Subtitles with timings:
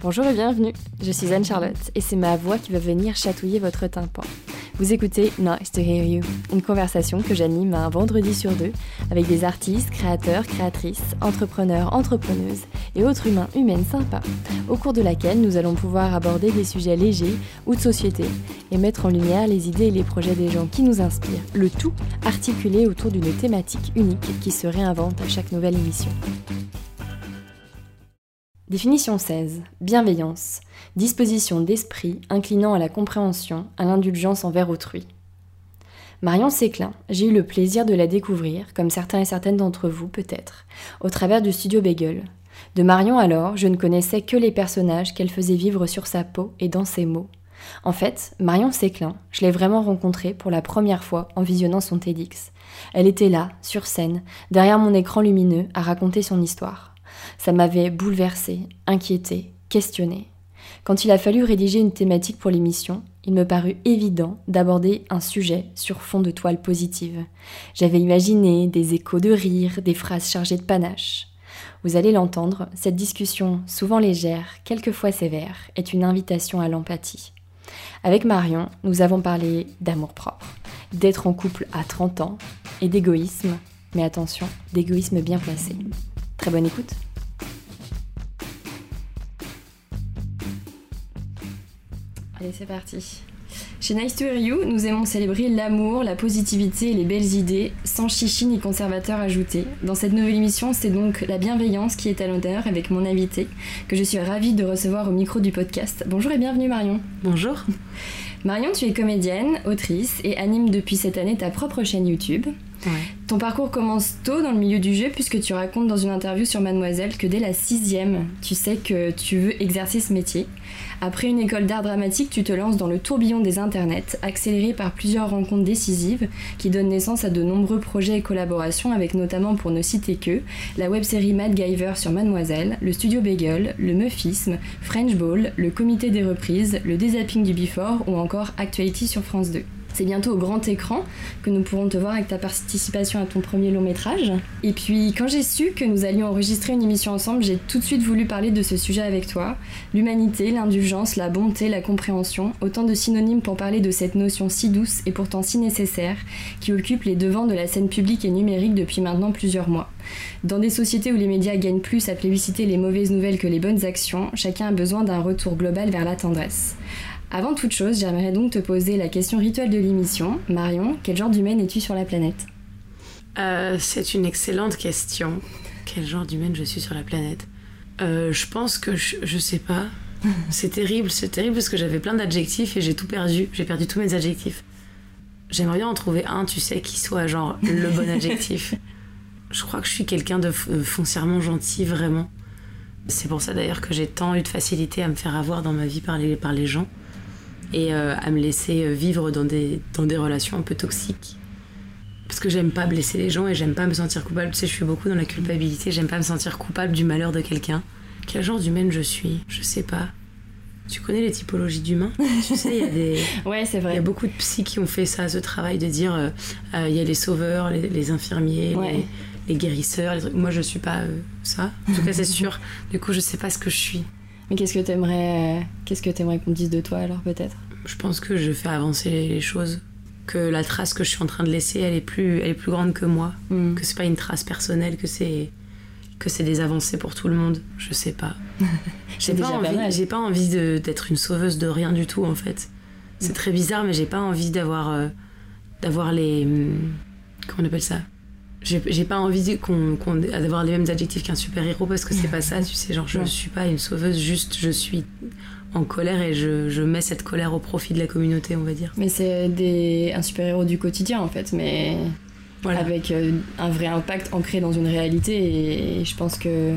[0.00, 0.72] Bonjour et bienvenue,
[1.02, 4.22] je suis Anne-Charlotte et c'est ma voix qui va venir chatouiller votre tympan.
[4.74, 6.22] Vous écoutez Nice to Hear You,
[6.52, 8.70] une conversation que j'anime un vendredi sur deux
[9.10, 12.62] avec des artistes, créateurs, créatrices, entrepreneurs, entrepreneuses
[12.94, 14.20] et autres humains, humaines sympas,
[14.68, 17.34] au cours de laquelle nous allons pouvoir aborder des sujets légers
[17.66, 18.24] ou de société
[18.70, 21.70] et mettre en lumière les idées et les projets des gens qui nous inspirent, le
[21.70, 21.92] tout
[22.24, 26.12] articulé autour d'une thématique unique qui se réinvente à chaque nouvelle émission.
[28.70, 29.62] Définition 16.
[29.80, 30.60] Bienveillance.
[30.94, 35.06] Disposition d'esprit inclinant à la compréhension, à l'indulgence envers autrui.
[36.20, 40.06] Marion Séclin, j'ai eu le plaisir de la découvrir, comme certains et certaines d'entre vous
[40.06, 40.66] peut-être,
[41.00, 42.24] au travers du studio Bagel.
[42.74, 46.52] De Marion alors, je ne connaissais que les personnages qu'elle faisait vivre sur sa peau
[46.60, 47.28] et dans ses mots.
[47.84, 51.98] En fait, Marion Séclin, je l'ai vraiment rencontrée pour la première fois en visionnant son
[51.98, 52.52] TEDx.
[52.92, 56.94] Elle était là, sur scène, derrière mon écran lumineux, à raconter son histoire.
[57.36, 60.28] Ça m'avait bouleversée, inquiétée, questionnée.
[60.84, 65.20] Quand il a fallu rédiger une thématique pour l'émission, il me parut évident d'aborder un
[65.20, 67.24] sujet sur fond de toile positive.
[67.74, 71.28] J'avais imaginé des échos de rire, des phrases chargées de panache.
[71.84, 77.32] Vous allez l'entendre, cette discussion, souvent légère, quelquefois sévère, est une invitation à l'empathie.
[78.02, 80.46] Avec Marion, nous avons parlé d'amour propre,
[80.92, 82.38] d'être en couple à 30 ans
[82.80, 83.56] et d'égoïsme,
[83.94, 85.76] mais attention, d'égoïsme bien placé.
[86.38, 86.94] Très bonne écoute.
[92.40, 93.22] Allez, c'est parti.
[93.80, 97.72] Chez Nice to Hear You, nous aimons célébrer l'amour, la positivité et les belles idées,
[97.84, 99.64] sans chichi ni conservateur ajouté.
[99.82, 103.48] Dans cette nouvelle émission, c'est donc la bienveillance qui est à l'honneur avec mon invité,
[103.88, 106.04] que je suis ravie de recevoir au micro du podcast.
[106.06, 107.00] Bonjour et bienvenue Marion.
[107.24, 107.64] Bonjour.
[108.44, 112.46] Marion, tu es comédienne, autrice et anime depuis cette année ta propre chaîne YouTube.
[113.26, 116.44] Ton parcours commence tôt dans le milieu du jeu puisque tu racontes dans une interview
[116.44, 120.46] sur Mademoiselle que dès la sixième, tu sais que tu veux exercer ce métier.
[121.00, 124.92] Après une école d'art dramatique, tu te lances dans le tourbillon des internets, accéléré par
[124.92, 129.70] plusieurs rencontres décisives qui donnent naissance à de nombreux projets et collaborations avec notamment, pour
[129.70, 130.40] ne citer que,
[130.76, 136.10] la web-série Mad Giver sur Mademoiselle, le studio Bagel, le Meufisme, French Ball, le comité
[136.10, 139.62] des reprises, le dézapping du Before ou encore Actuality sur France 2.
[139.94, 141.04] C'est bientôt au grand écran
[141.42, 144.32] que nous pourrons te voir avec ta participation à ton premier long métrage.
[144.62, 147.84] Et puis quand j'ai su que nous allions enregistrer une émission ensemble, j'ai tout de
[147.84, 149.56] suite voulu parler de ce sujet avec toi.
[149.94, 154.68] L'humanité, l'indulgence, la bonté, la compréhension, autant de synonymes pour parler de cette notion si
[154.68, 156.16] douce et pourtant si nécessaire
[156.60, 159.90] qui occupe les devants de la scène publique et numérique depuis maintenant plusieurs mois.
[160.44, 163.60] Dans des sociétés où les médias gagnent plus à plébisciter les mauvaises nouvelles que les
[163.60, 166.76] bonnes actions, chacun a besoin d'un retour global vers la tendresse.
[167.30, 170.40] Avant toute chose, j'aimerais donc te poser la question rituelle de l'émission.
[170.48, 172.46] Marion, quel genre d'humaine es-tu sur la planète?
[173.38, 175.40] Euh, C'est une excellente question.
[175.84, 177.46] Quel genre d'humaine je suis sur la planète?
[178.00, 179.86] Euh, Je pense que je, je sais pas.
[180.50, 183.48] C'est terrible, c'est terrible parce que j'avais plein d'adjectifs et j'ai tout perdu.
[183.52, 184.64] J'ai perdu tous mes adjectifs.
[185.48, 188.74] J'aimerais bien en trouver un, tu sais, qui soit genre le bon adjectif.
[189.52, 192.28] Je crois que je suis quelqu'un de foncièrement gentil, vraiment.
[193.06, 195.72] C'est pour ça d'ailleurs que j'ai tant eu de facilité à me faire avoir dans
[195.72, 196.86] ma vie par les, par les gens
[197.72, 201.36] et euh, à me laisser euh, vivre dans des, dans des relations un peu toxiques.
[202.26, 204.50] Parce que j'aime pas blesser les gens et j'aime pas me sentir coupable.
[204.50, 207.32] Tu sais, je suis beaucoup dans la culpabilité, j'aime pas me sentir coupable du malheur
[207.32, 207.82] de quelqu'un.
[208.26, 209.40] Quel genre d'humaine je suis?
[209.48, 210.08] Je sais pas.
[210.88, 212.12] Tu connais les typologies d'humains?
[212.46, 213.20] Tu sais, il y a des.
[213.46, 213.92] ouais, c'est vrai.
[213.92, 216.88] Il y a beaucoup de psys qui ont fait ça, ce travail de dire euh,
[216.88, 219.06] il y a les sauveurs, les, infirmiers, les,
[219.48, 220.16] les, guérisseurs.
[220.34, 221.02] Moi, je suis pas
[221.42, 221.72] ça.
[221.88, 222.58] En tout cas, c'est sûr.
[222.90, 224.04] Du coup, je sais pas ce que je suis.
[224.50, 227.56] Mais qu'est-ce que t'aimerais, qu'est-ce que t'aimerais qu'on dise de toi alors peut-être?
[227.84, 229.80] Je pense que je fais avancer les choses,
[230.26, 232.54] que la trace que je suis en train de laisser, elle est plus, elle est
[232.54, 233.74] plus grande que moi, mm.
[233.74, 235.50] que c'est pas une trace personnelle, que c'est
[236.18, 237.62] que c'est des avancées pour tout le monde.
[237.78, 238.34] Je sais pas.
[239.20, 242.68] j'ai pas, envie, j'ai pas envie d'être une sauveuse de rien du tout en fait.
[243.20, 243.34] C'est mm.
[243.34, 245.08] très bizarre, mais j'ai pas envie d'avoir euh,
[245.82, 246.92] d'avoir les hum,
[247.46, 248.00] comment on appelle ça?
[248.68, 252.62] J'ai pas envie d'avoir les mêmes adjectifs qu'un super héros parce que c'est pas ça
[252.62, 255.04] tu sais genre je suis pas une sauveuse juste je suis
[255.74, 258.72] en colère et je, je, mets cette colère au profit de la communauté on va
[258.72, 258.92] dire.
[258.96, 261.96] Mais c'est un super héros du quotidien en fait mais
[262.62, 262.80] voilà.
[262.80, 266.76] avec euh, un vrai impact ancré dans une réalité et je pense que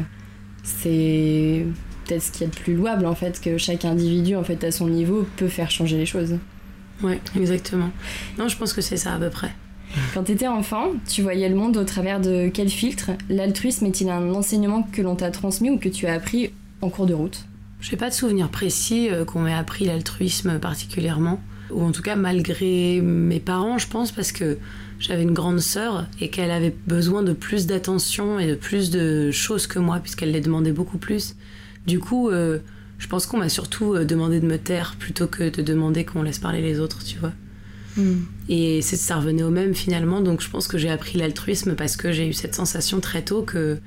[0.63, 1.65] c'est
[2.05, 4.71] peut-être ce qui est le plus louable en fait que chaque individu en fait à
[4.71, 6.37] son niveau peut faire changer les choses.
[7.01, 7.91] Ouais exactement.
[8.37, 9.51] Non je pense que c'est ça à peu près
[10.13, 13.11] quand tu étais enfant, tu voyais le monde au travers de quel filtre?
[13.29, 16.51] L'altruisme est-il un enseignement que l'on t'a transmis ou que tu as appris
[16.81, 17.45] en cours de route?
[17.79, 21.41] Je n'ai pas de souvenir précis euh, qu'on m'ait appris l'altruisme particulièrement,
[21.71, 24.57] ou en tout cas malgré mes parents, je pense, parce que
[24.99, 29.31] j'avais une grande sœur et qu'elle avait besoin de plus d'attention et de plus de
[29.31, 31.35] choses que moi, puisqu'elle les demandait beaucoup plus.
[31.87, 32.59] Du coup, euh,
[32.99, 36.21] je pense qu'on m'a surtout euh, demandé de me taire plutôt que de demander qu'on
[36.21, 37.31] laisse parler les autres, tu vois.
[37.97, 38.21] Hmm.
[38.49, 41.95] Et c'est- ça revenait au même finalement, donc je pense que j'ai appris l'altruisme parce
[41.97, 43.79] que j'ai eu cette sensation très tôt que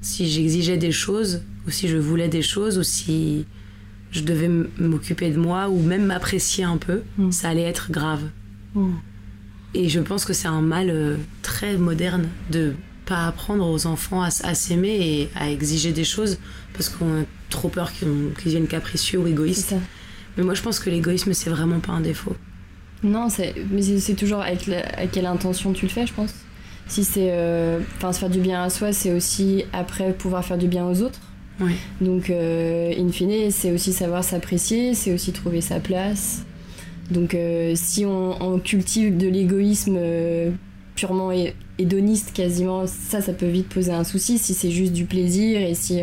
[0.00, 3.44] si j'exigeais des choses, ou si je voulais des choses, ou si
[4.10, 7.32] je devais m'occuper de moi, ou même m'apprécier un peu, Mm.
[7.32, 8.22] ça allait être grave.
[8.74, 8.92] Hmm.
[9.74, 12.74] Et je pense que c'est un mal euh, très moderne de
[13.06, 16.38] pas apprendre aux enfants à, s'aimer et à exiger des choses
[16.72, 18.08] parce qu'on a trop peur qu'ils
[18.38, 19.74] qu'ils deviennent capricieux ou égoïstes.
[20.36, 22.34] Mais moi je pense que l'égoïsme c'est vraiment pas un défaut.
[23.02, 26.32] Non, c'est mais c'est toujours avec, la- quelle intention tu le fais, je pense.
[26.86, 27.28] Si c'est.
[27.30, 30.86] euh, Enfin, se faire du bien à soi, c'est aussi après pouvoir faire du bien
[30.86, 31.20] aux autres.
[31.60, 31.72] Ouais.
[32.00, 36.42] Donc, euh, in fine, c'est aussi savoir s'apprécier, c'est aussi trouver sa place.
[37.10, 40.50] Donc, euh, si on, on cultive de l'égoïsme euh,
[40.96, 44.38] purement hé- hédoniste, quasiment, ça, ça peut vite poser un souci.
[44.38, 46.00] Si c'est juste du plaisir et si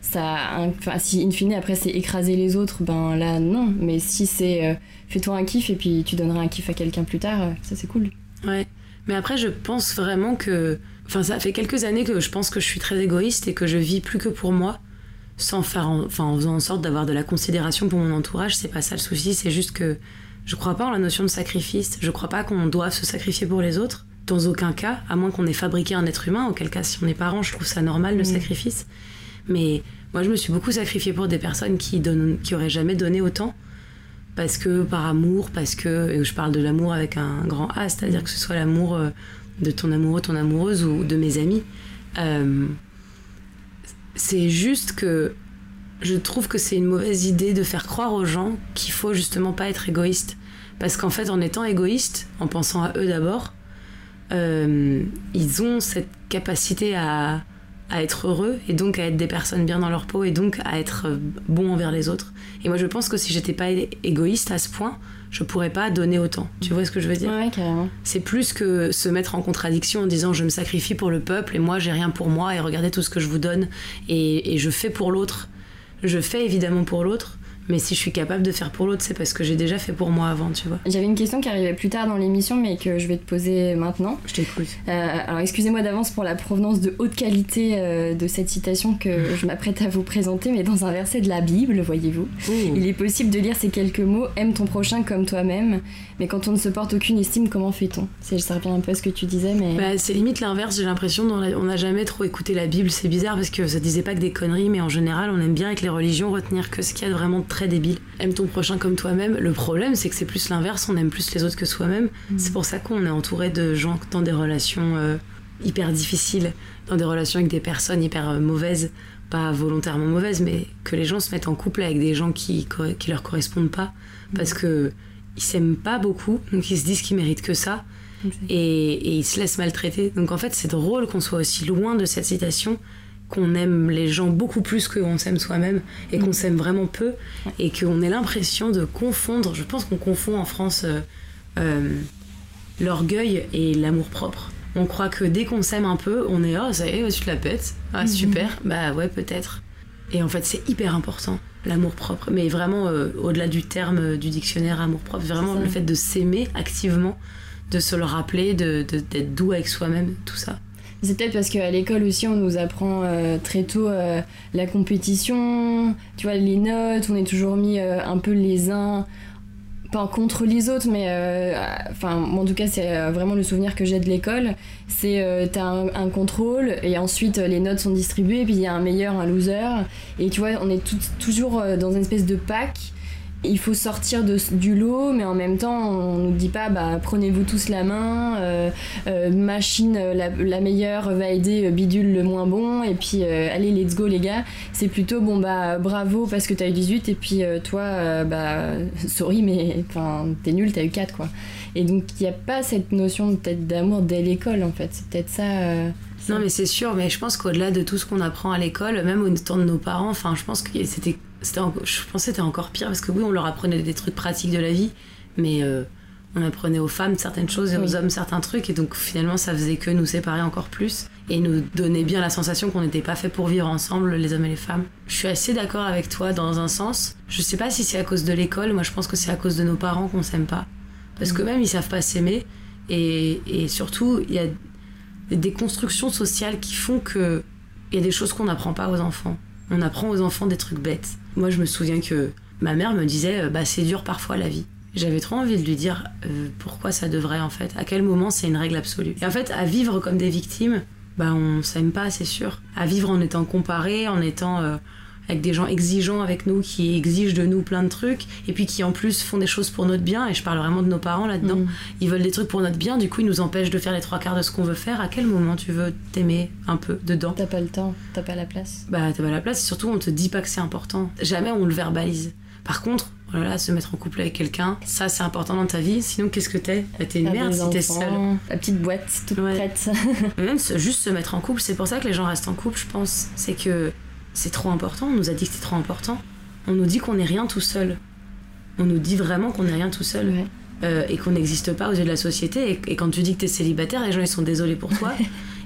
[0.00, 0.56] ça.
[0.58, 3.72] Enfin, si in fine, après, c'est écraser les autres, ben là, non.
[3.78, 4.74] Mais si c'est euh,
[5.08, 7.76] fais-toi un kiff et puis tu donneras un kiff à quelqu'un plus tard, euh, ça,
[7.76, 8.10] c'est cool.
[8.46, 8.66] Ouais.
[9.06, 10.78] Mais après, je pense vraiment que.
[11.06, 13.66] Enfin, ça fait quelques années que je pense que je suis très égoïste et que
[13.66, 14.78] je vis plus que pour moi,
[15.36, 15.88] sans faire.
[15.88, 16.04] En...
[16.04, 18.56] Enfin, en faisant en sorte d'avoir de la considération pour mon entourage.
[18.56, 19.98] C'est pas ça le souci, c'est juste que
[20.46, 21.98] je crois pas en la notion de sacrifice.
[22.00, 24.06] Je crois pas qu'on doive se sacrifier pour les autres.
[24.26, 27.06] Dans aucun cas, à moins qu'on ait fabriqué un être humain, auquel cas, si on
[27.08, 28.26] est parent, je trouve ça normal le Mm.
[28.26, 28.86] sacrifice.
[29.48, 29.82] Mais
[30.12, 32.38] moi, je me suis beaucoup sacrifiée pour des personnes qui, donnent...
[32.42, 33.54] qui auraient jamais donné autant
[34.36, 37.88] parce que par amour, parce que et je parle de l'amour avec un grand A,
[37.88, 39.10] c'est-à-dire que ce soit l'amour euh,
[39.60, 41.62] de ton amoureux, ton amoureuse ou de mes amis.
[42.18, 42.66] Euh,
[44.14, 45.34] c'est juste que
[46.00, 49.52] je trouve que c'est une mauvaise idée de faire croire aux gens qu'il faut justement
[49.52, 50.36] pas être égoïste.
[50.78, 53.52] Parce qu'en fait, en étant égoïste, en pensant à eux d'abord,
[54.32, 55.02] euh,
[55.34, 57.42] ils ont cette capacité à,
[57.90, 60.58] à être heureux et donc à être des personnes bien dans leur peau et donc
[60.64, 61.16] à être euh,
[61.48, 62.32] bon envers les autres.
[62.64, 63.70] Et moi, je pense que si j'étais pas
[64.02, 64.98] égoïste à ce point,
[65.30, 66.48] je pourrais pas donner autant.
[66.60, 67.30] Tu vois ce que je veux dire?
[67.30, 67.88] Ouais, carrément.
[68.04, 71.56] C'est plus que se mettre en contradiction en disant je me sacrifie pour le peuple
[71.56, 73.68] et moi j'ai rien pour moi et regardez tout ce que je vous donne
[74.08, 75.48] et, et je fais pour l'autre.
[76.02, 77.38] Je fais évidemment pour l'autre,
[77.70, 79.92] mais si je suis capable de faire pour l'autre, c'est parce que j'ai déjà fait
[79.92, 80.78] pour moi avant, tu vois.
[80.86, 83.74] J'avais une question qui arrivait plus tard dans l'émission, mais que je vais te poser
[83.74, 84.18] maintenant.
[84.26, 84.66] Je t'écoute.
[84.88, 89.34] Euh, alors excusez-moi d'avance pour la provenance de haute qualité euh, de cette citation que
[89.36, 92.28] je m'apprête à vous présenter, mais dans un verset de la Bible, voyez-vous,
[92.74, 95.80] il est possible de lire ces quelques mots aime ton prochain comme toi-même,
[96.18, 98.08] mais quand on ne se porte aucune estime, comment fait-on?
[98.20, 100.84] Ça revient un peu à ce que tu disais, mais Bah, c'est limite l'inverse, j'ai
[100.84, 102.90] l'impression on n'a jamais trop écouté la Bible.
[102.90, 105.54] C'est bizarre parce que ça disait pas que des conneries, mais en général, on aime
[105.54, 107.98] bien avec les religions retenir que ce qu'il y a de vraiment très débile.
[108.18, 109.36] Aime ton prochain comme toi-même.
[109.36, 112.08] Le problème, c'est que c'est plus l'inverse, on aime plus les autres que soi-même.
[112.36, 115.16] C'est pour ça qu'on est entouré de gens dans des relations euh,
[115.64, 116.52] hyper difficiles,
[116.88, 118.90] dans des relations avec des personnes hyper euh, mauvaises,
[119.30, 122.66] pas volontairement mauvaises, mais que les gens se mettent en couple avec des gens qui,
[122.98, 123.92] qui leur correspondent pas
[124.34, 124.92] parce que
[125.36, 127.84] ils s'aiment pas beaucoup, donc ils se disent qu'ils méritent que ça
[128.48, 130.12] et, et ils se laissent maltraiter.
[130.14, 132.78] Donc en fait, c'est drôle qu'on soit aussi loin de cette citation,
[133.30, 135.80] qu'on aime les gens beaucoup plus qu'on s'aime soi-même
[136.12, 137.12] et qu'on s'aime vraiment peu
[137.58, 139.54] et qu'on ait l'impression de confondre.
[139.54, 141.00] Je pense qu'on confond en France euh,
[141.58, 141.88] euh,
[142.80, 144.50] l'orgueil et l'amour propre.
[144.76, 147.22] On croit que dès qu'on s'aime un peu, on est oh ça y est, tu
[147.22, 149.62] te la pètes, ah super, bah ouais peut-être.
[150.12, 154.30] Et en fait, c'est hyper important l'amour propre, mais vraiment euh, au-delà du terme du
[154.30, 157.18] dictionnaire amour propre, vraiment le fait de s'aimer activement,
[157.70, 160.58] de se le rappeler, de- d'être doux avec soi-même, tout ça.
[161.02, 164.20] C'est peut-être parce qu'à l'école aussi, on nous apprend euh, très tôt euh,
[164.52, 169.06] la compétition, tu vois, les notes, on est toujours mis euh, un peu les uns,
[169.92, 171.08] pas contre les autres, mais
[171.90, 174.54] enfin, en tout cas, c'est vraiment le souvenir que j'ai de l'école.
[174.86, 178.72] C'est, t'as un, un contrôle, et ensuite les notes sont distribuées, puis il y a
[178.72, 179.82] un meilleur, un loser,
[180.20, 180.80] et tu vois, on est
[181.18, 182.78] toujours dans une espèce de pack.
[183.42, 187.00] Il faut sortir de, du lot, mais en même temps, on nous dit pas, bah,
[187.02, 188.70] prenez-vous tous la main, euh,
[189.06, 193.94] euh, machine euh, la, meilleure va aider bidule le moins bon et puis allez let's
[193.94, 194.44] go les gars.
[194.72, 198.72] C'est plutôt bon bah bravo parce que t'as eu 18 et puis toi bah
[199.08, 199.84] sorry mais
[200.42, 201.28] t'es nul t'as eu 4 quoi.
[201.74, 204.90] Et donc il y a pas cette notion peut-être d'amour dès l'école en fait.
[204.92, 205.44] C'est peut-être ça.
[206.28, 209.02] Non mais c'est sûr, mais je pense qu'au-delà de tout ce qu'on apprend à l'école,
[209.02, 212.40] même au temps de nos parents, enfin je pense que c'était, je pensais que c'était
[212.40, 214.90] encore pire parce que oui on leur apprenait des trucs pratiques de la vie,
[215.36, 215.84] mais euh,
[216.36, 219.52] on apprenait aux femmes certaines choses et aux hommes certains trucs et donc finalement ça
[219.52, 223.14] faisait que nous séparer encore plus et nous donnait bien la sensation qu'on n'était pas
[223.16, 224.84] fait pour vivre ensemble les hommes et les femmes.
[225.06, 227.16] Je suis assez d'accord avec toi dans un sens.
[227.28, 229.36] Je sais pas si c'est à cause de l'école, moi je pense que c'est à
[229.36, 230.66] cause de nos parents qu'on s'aime pas
[231.16, 232.46] parce que même ils savent pas s'aimer
[232.88, 234.46] et, et surtout il y a
[235.30, 237.42] des constructions sociales qui font que
[237.92, 239.36] il y a des choses qu'on n'apprend pas aux enfants.
[239.70, 241.18] On apprend aux enfants des trucs bêtes.
[241.36, 244.64] Moi, je me souviens que ma mère me disait, bah c'est dur parfois la vie.
[244.94, 248.30] J'avais trop envie de lui dire euh, pourquoi ça devrait en fait, à quel moment
[248.30, 249.14] c'est une règle absolue.
[249.22, 250.82] Et en fait, à vivre comme des victimes,
[251.16, 252.60] bah on s'aime pas, c'est sûr.
[252.76, 254.76] À vivre en étant comparé, en étant euh,
[255.30, 258.66] avec des gens exigeants avec nous, qui exigent de nous plein de trucs, et puis
[258.66, 260.98] qui en plus font des choses pour notre bien, et je parle vraiment de nos
[260.98, 261.56] parents là-dedans.
[261.56, 261.68] Mm.
[262.00, 264.00] Ils veulent des trucs pour notre bien, du coup ils nous empêchent de faire les
[264.00, 265.00] trois quarts de ce qu'on veut faire.
[265.00, 267.32] À quel moment tu veux t'aimer un peu dedans?
[267.36, 268.86] T'as pas le temps, t'as pas la place.
[268.88, 271.10] Bah t'as pas la place, et surtout on te dit pas que c'est important.
[271.22, 272.32] Jamais on le verbalise.
[272.62, 275.66] Par contre, oh là là, se mettre en couple avec quelqu'un, ça c'est important dans
[275.66, 276.02] ta vie.
[276.02, 276.84] Sinon, qu'est-ce que t'es?
[276.98, 278.04] Bah, T'es une merde si t'es seule.
[278.50, 279.54] La petite boîte toute Ouais.
[279.54, 279.88] prête.
[280.38, 282.78] Même juste se mettre en couple, c'est pour ça que les gens restent en couple,
[282.78, 283.28] je pense.
[283.34, 283.92] C'est que
[284.34, 285.06] c'est trop important.
[285.06, 286.20] On nous a dit que c'est trop important.
[286.66, 287.98] On nous dit qu'on n'est rien tout seul.
[288.78, 290.28] On nous dit vraiment qu'on n'est rien tout seul.
[290.30, 290.46] Ouais.
[290.82, 292.70] Euh, et qu'on n'existe pas aux yeux de la société.
[292.70, 295.12] Et, et quand tu dis que t'es célibataire, les gens ils sont désolés pour toi.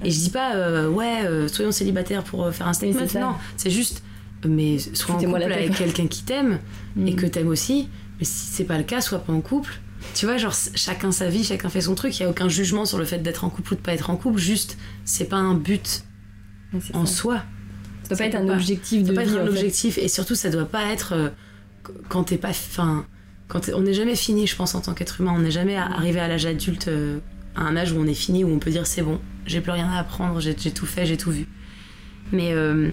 [0.04, 3.21] et je dis pas, euh, ouais, euh, soyons célibataires pour faire un statement.
[3.21, 4.02] non, c'est juste,
[4.44, 6.59] mais sois en couple avec quelqu'un qui t'aime
[6.99, 7.16] et Mm.
[7.16, 7.88] que t'aimes aussi.
[8.18, 9.78] Mais si c'est pas le cas, sois pas en couple.
[10.14, 12.18] Tu vois, genre chacun sa vie, chacun fait son truc.
[12.18, 14.11] Il y a aucun jugement sur le fait d'être en couple ou de pas être
[14.11, 14.38] en couple.
[14.40, 16.02] Juste, c'est pas un but
[16.92, 17.12] en ça.
[17.14, 17.42] soi.
[18.04, 19.99] Ça doit ça pas être un pas- objectif Ça de doit pas être un objectif
[19.99, 21.28] et surtout ça doit pas être euh,
[21.84, 23.04] qu- quand t'es pas fin
[23.49, 25.32] quand on n'est jamais fini je pense en tant qu'être humain.
[25.37, 27.18] On n'est jamais à- arrivé à l'âge adulte euh,
[27.56, 29.73] à un âge où on est fini où on peut dire c'est bon j'ai plus
[29.73, 31.46] rien à apprendre j'ai j'ai tout fait j'ai tout vu.
[32.32, 32.90] Mais euh,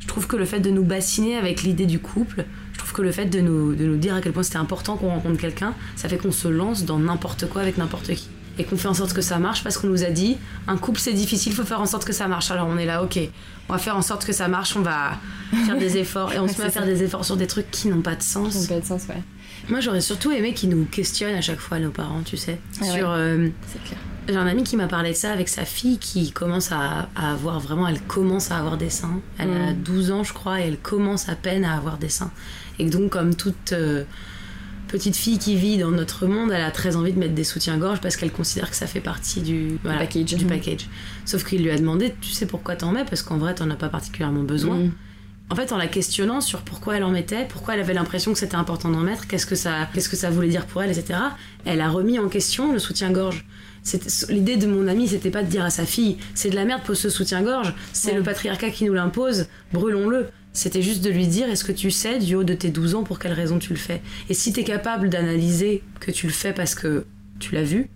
[0.00, 3.02] je trouve que le fait de nous bassiner avec l'idée du couple je trouve que
[3.02, 5.74] le fait de nous, de nous dire à quel point c'était important qu'on rencontre quelqu'un
[5.96, 8.94] ça fait qu'on se lance dans n'importe quoi avec n'importe qui et qu'on fait en
[8.94, 10.36] sorte que ça marche parce qu'on nous a dit
[10.68, 12.50] un couple c'est difficile, faut faire en sorte que ça marche.
[12.50, 13.18] Alors on est là, ok,
[13.68, 15.12] on va faire en sorte que ça marche, on va
[15.66, 16.88] faire des efforts et on se met à faire ça.
[16.88, 18.66] des efforts sur des trucs qui n'ont pas de sens.
[18.66, 19.22] pas de sens, ouais.
[19.68, 22.58] Moi j'aurais surtout aimé qu'ils nous questionnent à chaque fois nos parents, tu sais.
[22.80, 22.98] Ah ouais.
[22.98, 23.98] sur euh, C'est clair.
[24.28, 27.32] j'ai un ami qui m'a parlé de ça avec sa fille qui commence à, à
[27.32, 29.20] avoir vraiment, elle commence à avoir des seins.
[29.38, 29.76] Elle a Mm.
[29.82, 32.30] 12 ans, je crois, et elle commence à peine à avoir des seins.
[32.78, 34.04] Et donc, comme toute euh,
[34.96, 38.00] petite fille qui vit dans notre monde, elle a très envie de mettre des soutiens-gorge
[38.00, 40.34] parce qu'elle considère que ça fait partie du, voilà, package.
[40.36, 40.48] du Mm.
[40.48, 40.88] package.
[41.24, 43.04] Sauf qu'il lui a demandé, tu sais pourquoi t'en mets?
[43.04, 44.76] Parce qu'en vrai, t'en as pas particulièrement besoin.
[44.76, 44.92] Mm.
[45.50, 48.38] En fait, en la questionnant sur pourquoi elle en mettait, pourquoi elle avait l'impression que
[48.38, 51.18] c'était important d'en mettre, qu'est-ce que ça, qu'est-ce que ça voulait dire pour elle, etc.
[51.64, 53.44] Elle a remis en question le soutien-gorge.
[54.30, 56.82] L'idée de mon ami, c'était pas de dire à sa fille, c'est de la merde
[56.84, 58.16] pour ce soutien-gorge, c'est Ouais.
[58.18, 60.28] le patriarcat qui nous l'impose, brûlons-le.
[60.56, 63.02] C'était juste de lui dire, est-ce que tu sais du haut de tes 12 ans
[63.02, 64.00] pour quelle raison tu le fais?
[64.28, 67.04] Et si t'es capable d'analyser que tu le fais parce que
[67.40, 67.90] tu l'as vu,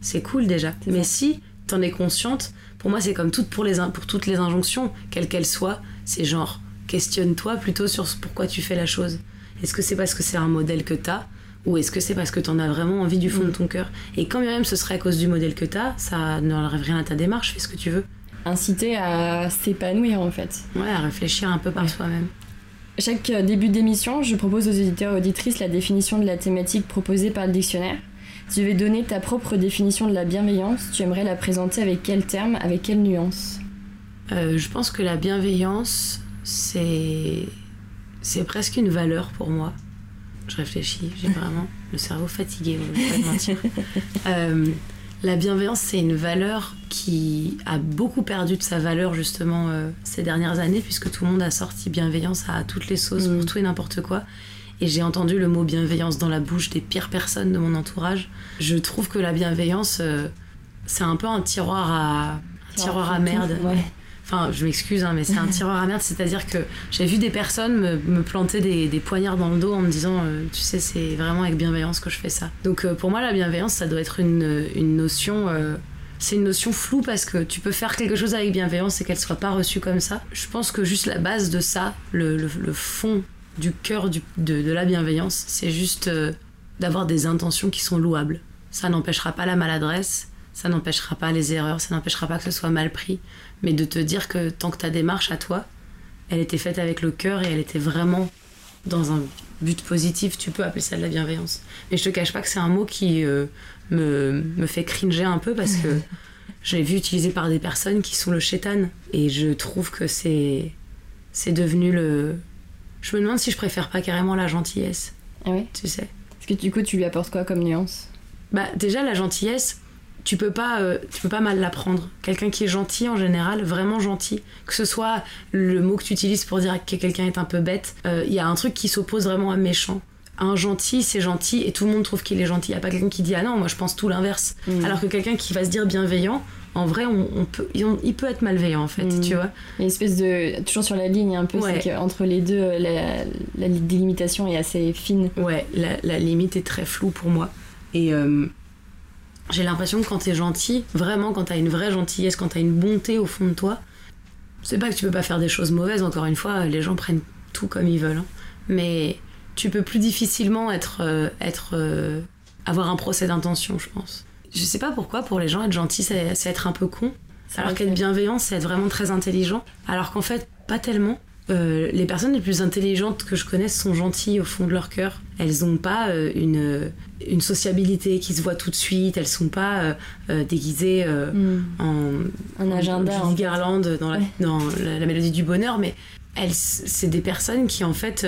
[0.00, 0.74] c'est cool déjà.
[0.88, 4.36] Mais si t'en es consciente, pour moi c'est comme toutes pour, les, pour toutes les
[4.36, 9.20] injonctions, quelles qu'elles soient, c'est genre questionne-toi plutôt sur pourquoi tu fais la chose.
[9.62, 11.26] Est-ce que c'est parce que c'est un modèle que t'as
[11.66, 13.46] ou est-ce que c'est parce que t'en as vraiment envie du fond Mm.
[13.46, 13.92] de ton cœur?
[14.16, 16.98] Et quand bien même ce serait à cause du modèle que t'as, ça n'enlève rien
[16.98, 18.04] à ta démarche, fais ce que tu veux.
[18.44, 20.60] Inciter à s'épanouir en fait.
[20.76, 21.88] Ouais, à réfléchir un peu par Ouais.
[21.88, 22.26] soi-même.
[22.98, 26.86] Chaque euh, début d'émission, je propose aux auditeurs et auditrices la définition de la thématique
[26.86, 27.96] proposée par le dictionnaire.
[28.48, 32.02] Si tu devais donner ta propre définition de la bienveillance, tu aimerais la présenter avec
[32.02, 33.60] quel terme, avec quelle nuance?
[34.32, 37.46] Euh, je pense que la bienveillance, c'est
[38.20, 39.72] c'est presque une valeur pour moi.
[40.48, 43.56] Je réfléchis, j'ai vraiment le cerveau fatigué, je vais pas mentir.
[44.26, 44.66] Euh,
[45.22, 50.22] la bienveillance, c'est une valeur qui a beaucoup perdu de sa valeur justement euh, ces
[50.22, 53.36] dernières années, puisque tout le monde a sorti bienveillance à toutes les sauces Mm.
[53.36, 54.22] pour tout et n'importe quoi.
[54.80, 58.30] Et j'ai entendu le mot bienveillance dans la bouche des pires personnes de mon entourage.
[58.58, 60.26] Je trouve que la bienveillance, euh,
[60.86, 62.40] c'est un peu un tiroir à, un
[62.74, 63.56] tiroir à merde.
[63.62, 63.84] Ouais.
[64.32, 66.00] Enfin, je m'excuse, hein, mais c'est un tiroir à merde.
[66.00, 66.58] C'est-à-dire que
[66.90, 69.90] j'ai vu des personnes me, me planter des, des poignards dans le dos en me
[69.90, 72.50] disant, euh, tu sais, c'est vraiment avec bienveillance que je fais ça.
[72.64, 75.48] Donc euh, pour moi, la bienveillance, ça doit être une, une notion.
[75.48, 75.74] euh,
[76.18, 79.18] c'est une notion floue parce que tu peux faire quelque chose avec bienveillance et qu'elle
[79.18, 80.22] soit pas reçue comme ça.
[80.32, 83.22] Je pense que juste la base de ça, le, le- le fond
[83.58, 86.08] du cœur du- de, de la bienveillance, c'est juste
[86.80, 88.40] d'avoir des intentions qui sont louables.
[88.70, 92.50] Ça n'empêchera pas la maladresse, ça n'empêchera pas les erreurs, ça n'empêchera pas que ce
[92.50, 93.18] soit mal pris,
[93.62, 95.64] mais de te dire que tant que ta démarche à toi,
[96.30, 98.30] elle était faite avec le cœur et elle était vraiment
[98.86, 99.22] dans un
[99.60, 101.62] but positif, tu peux appeler ça de la bienveillance.
[101.90, 103.46] Mais je te cache pas que c'est un mot qui euh,
[103.90, 106.00] me, me fait cringer un peu parce que
[106.62, 110.06] je l'ai vu utilisé par des personnes qui sont le chétan et je trouve que
[110.06, 110.72] c'est
[111.32, 112.36] c'est devenu le
[113.00, 116.02] je me demande si je préfère pas carrément la gentillesse, Ah ouais tu sais.
[116.40, 118.08] Est-ce que du coup tu lui apportes quoi comme nuance?
[118.52, 119.80] Bah déjà la gentillesse,
[120.24, 122.08] tu peux pas euh, tu peux pas mal l'apprendre.
[122.22, 126.12] Quelqu'un qui est gentil en général, vraiment gentil, que ce soit le mot que tu
[126.12, 128.74] utilises pour dire que quelqu'un est un peu bête, euh, il y a un truc
[128.74, 130.00] qui s'oppose vraiment à méchant.
[130.38, 132.72] Un gentil, c'est gentil et tout le monde trouve qu'il est gentil.
[132.72, 134.56] Il y a pas quelqu'un qui dit ah non, moi je pense tout l'inverse.
[134.66, 134.84] Mm.
[134.84, 136.42] Alors que quelqu'un qui va se dire bienveillant,
[136.74, 139.20] en vrai, on, peut, il peut être malveillant en fait, mm.
[139.20, 139.50] tu vois.
[139.78, 140.62] Une espèce de.
[140.62, 143.24] Toujours sur la ligne un peu, c'est entre les deux, la,
[143.58, 145.28] la, délimitation est assez fine.
[145.36, 147.50] Ouais, la, limite est très floue pour moi.
[147.92, 148.14] Et.
[148.14, 148.46] Euh,
[149.50, 152.72] j'ai l'impression que quand t'es gentil, vraiment quand t'as une vraie gentillesse, quand t'as une
[152.72, 153.80] bonté au fond de toi,
[154.62, 156.94] c'est pas que tu peux pas faire des choses mauvaises, encore une fois, les gens
[156.94, 157.20] prennent
[157.52, 158.18] tout comme ils veulent.
[158.18, 158.24] Hein.
[158.68, 159.18] Mais
[159.56, 162.20] tu peux plus difficilement être, euh, être euh,
[162.64, 164.24] avoir un procès d'intention, je pense.
[164.54, 167.12] Je sais pas pourquoi, pour les gens, être gentil, c'est être un peu con.
[167.56, 169.64] Alors qu'être bienveillant, c'est être vraiment très intelligent.
[169.86, 171.18] Alors qu'en fait, pas tellement.
[171.50, 174.88] Euh, les personnes les plus intelligentes que je connaisse sont gentilles au fond de leur
[174.88, 175.20] cœur.
[175.38, 176.92] Elles n'ont pas une,
[177.26, 179.16] une sociabilité qui se voit tout de suite.
[179.16, 179.96] Elles sont pas
[180.28, 181.62] déguisées hmm.
[181.80, 182.12] en
[182.60, 185.94] un agenda, en dans, la, dans la, mélodie du bonheur, mais
[186.36, 188.24] elles, c'est des personnes qui en fait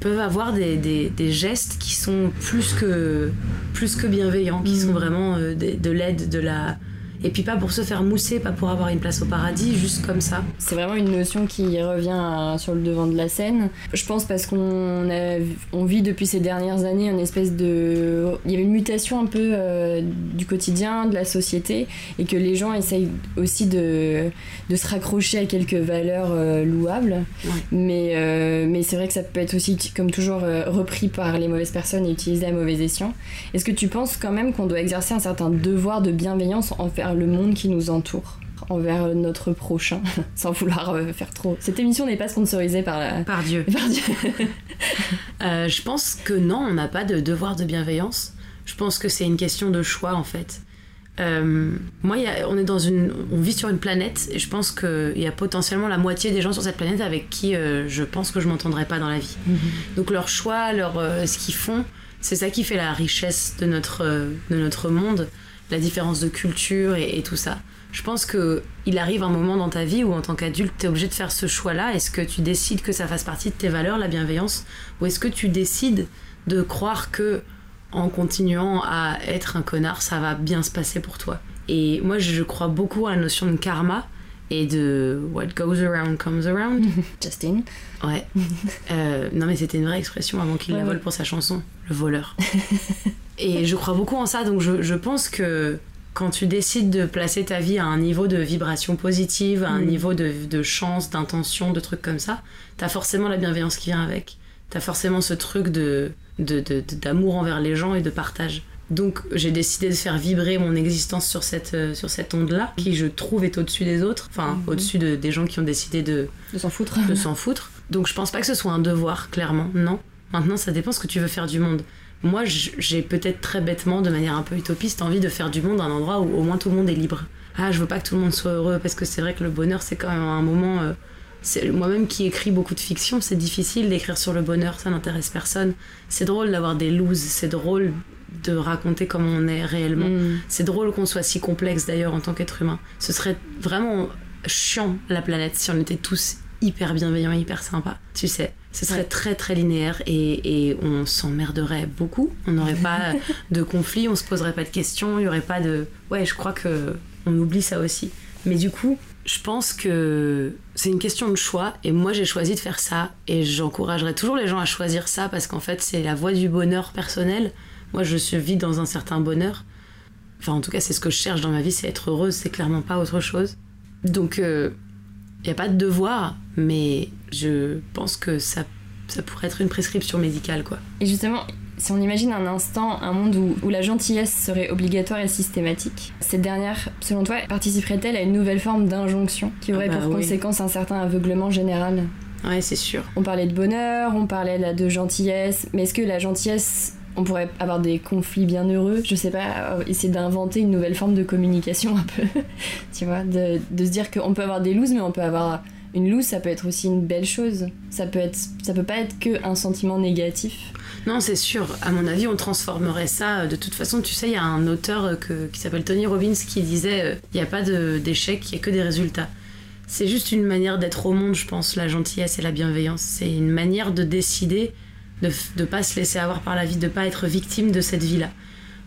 [0.00, 3.30] peuvent avoir des, des, des, gestes qui sont plus que,
[3.72, 4.94] plus que bienveillants, qui sont mm.
[4.94, 6.76] vraiment euh, de l'aide, de la,
[7.24, 10.06] et puis pas pour se faire mousser, pas pour avoir une place au paradis, juste
[10.06, 10.42] comme ça.
[10.58, 13.70] C'est vraiment une notion qui revient sur le devant de la scène.
[13.92, 15.08] Je pense parce qu'on
[15.72, 18.26] on vit depuis ces dernières années une espèce de...
[18.44, 20.00] Il y avait une mutation un peu euh,
[20.34, 21.86] du quotidien, de la société,
[22.18, 24.30] et que les gens essayent aussi de,
[24.70, 27.24] de se raccrocher à quelques valeurs euh, louables.
[27.72, 31.48] Mais, euh, mais c'est vrai que ça peut être aussi, comme toujours, repris par les
[31.48, 33.12] mauvaises personnes et utilisé à mauvais escient.
[33.54, 37.07] Est-ce que tu penses quand même qu'on doit exercer un certain devoir de bienveillance envers
[37.14, 38.38] le monde qui nous entoure
[38.70, 40.00] envers notre prochain,
[40.34, 41.56] sans vouloir euh, faire trop.
[41.60, 43.24] Cette émission n'est pas sponsorisée par, la...
[43.24, 43.64] par Dieu.
[43.72, 44.02] Par Dieu.
[45.40, 48.34] Euh, je pense que non, on n'a pas de devoir de bienveillance.
[48.66, 50.62] Je pense que c'est une question de choix en fait.
[51.20, 51.72] Euh,
[52.02, 52.16] moi,
[52.48, 55.32] on est dans une, on vit sur une planète et je pense qu'il y a
[55.32, 58.84] potentiellement la moitié des gens sur cette planète avec qui je pense que je m'entendrai
[58.84, 59.36] pas dans la vie.
[59.46, 59.58] Mhm.
[59.96, 61.84] Donc leur choix, leur ce qu'ils font,
[62.20, 65.28] c'est ça qui fait la richesse de notre de notre monde
[65.70, 67.58] la différence de culture et, tout ça.
[67.92, 70.86] Je pense que il arrive un moment dans ta vie où en tant qu'adulte, tu
[70.86, 71.94] es obligé de faire ce choix-là.
[71.94, 74.64] Est-ce que tu décides que ça fasse partie de tes valeurs, la bienveillance,
[75.00, 76.06] ou est-ce que tu décides
[76.46, 77.42] de croire que
[77.90, 81.40] en continuant à être un connard, ça va bien se passer pour toi?
[81.68, 84.06] Et moi, je crois beaucoup à la notion de karma
[84.50, 86.86] et de what goes around comes around.
[87.22, 87.62] Justin.
[88.04, 88.26] Ouais.
[88.90, 91.94] Euh, non, mais c'était une vraie expression avant qu'il la vole pour sa chanson, le
[91.94, 92.36] voleur.
[93.38, 95.78] Et je crois beaucoup en ça, donc je, je, pense que
[96.14, 99.80] quand tu décides de placer ta vie à un niveau de vibration positive, à un
[99.80, 99.86] mm.
[99.86, 102.42] niveau de, de chance, d'intention, de trucs comme ça,
[102.78, 104.38] t'as forcément la bienveillance qui vient avec.
[104.70, 108.62] T'as forcément ce truc de, d'amour de, envers les gens et de partage.
[108.90, 112.94] Donc j'ai décidé de faire vibrer mon existence sur cette, euh, sur cette onde-là, qui
[112.94, 114.70] je trouve est au-dessus des autres, enfin mm-hmm.
[114.70, 116.98] au-dessus de, des gens qui ont décidé de, de s'en foutre.
[117.06, 117.70] De s'en foutre.
[117.90, 119.98] Donc je pense pas que ce soit un devoir, clairement, non.
[120.32, 121.82] Maintenant ça dépend ce que tu veux faire du monde
[122.22, 125.80] moi, j'ai peut-être très bêtement, de manière un peu utopiste, envie de faire du monde
[125.80, 127.24] un endroit où au moins tout le monde est libre.
[127.56, 129.44] Ah, je veux pas que tout le monde soit heureux, parce que c'est vrai que
[129.44, 130.80] le bonheur, c'est quand même un moment.
[130.82, 130.92] Euh,
[131.72, 135.74] moi-même qui écris beaucoup de fiction, c'est difficile d'écrire sur le bonheur, ça n'intéresse personne.
[136.08, 137.92] C'est drôle d'avoir des looses, c'est drôle
[138.44, 140.08] de raconter comment on est réellement.
[140.08, 140.40] Mm.
[140.48, 142.78] C'est drôle qu'on soit si complexe d'ailleurs en tant qu'être humain.
[142.98, 144.08] Ce serait vraiment
[144.46, 148.52] chiant la planète si on était tous hyper bienveillants, hyper sympas, tu sais.
[148.72, 152.30] Ce serait très très linéaire et, on s'emmerderait beaucoup.
[152.46, 153.14] On n'aurait pas
[153.50, 155.86] de conflit, on se poserait pas de questions, il y aurait pas de.
[156.10, 158.10] Ouais, je crois que on oublie ça aussi.
[158.44, 162.54] Mais du coup, je pense que c'est une question de choix et moi j'ai choisi
[162.54, 166.02] de faire ça et j'encouragerais toujours les gens à choisir ça parce qu'en fait c'est
[166.02, 167.52] la voie du bonheur personnel.
[167.92, 169.64] Moi je vis dans un certain bonheur.
[170.40, 172.34] Enfin en tout cas c'est ce que je cherche dans ma vie, c'est être heureuse,
[172.34, 173.56] c'est clairement pas autre chose.
[174.04, 174.70] Donc il euh,
[175.44, 178.64] n'y a pas de devoir, mais je pense que ça,
[179.08, 180.78] ça pourrait être une prescription médicale, quoi.
[181.00, 181.42] Et justement,
[181.78, 186.12] si on imagine un instant un monde où, où, la gentillesse serait obligatoire et systématique,
[186.20, 190.16] cette dernière, selon toi, participerait-elle à une nouvelle forme d'injonction qui aurait ah bah pour
[190.16, 192.04] conséquence un certain aveuglement général?
[192.44, 193.02] Ouais, c'est sûr.
[193.16, 197.50] On parlait de bonheur, on parlait de gentillesse, mais est-ce que la gentillesse, on pourrait
[197.58, 201.24] avoir des conflits bien heureux Je sais pas, euh, essayer d'inventer une nouvelle forme de
[201.24, 202.22] communication un peu,
[202.96, 205.62] tu vois, de, se dire qu'on peut avoir des looses, mais on peut avoir
[205.94, 207.66] une loose, ça peut être aussi une belle chose.
[207.90, 210.72] Ça peut être, ça peut pas être que un sentiment négatif.
[211.06, 211.66] Non, c'est sûr.
[211.82, 213.46] À mon avis, on transformerait ça.
[213.46, 216.34] De toute façon, tu sais, il y a un auteur euh, qui s'appelle Tony Robbins
[216.34, 219.28] qui disait euh, il n'y a pas d'échec, il n'y a que des résultats.
[219.88, 223.00] C'est juste une manière d'être au monde, je pense, la gentillesse et la bienveillance.
[223.00, 224.72] C'est une manière de décider
[225.22, 227.80] de ne pas se laisser avoir par la vie, de ne pas être victime de
[227.80, 228.30] cette vie-là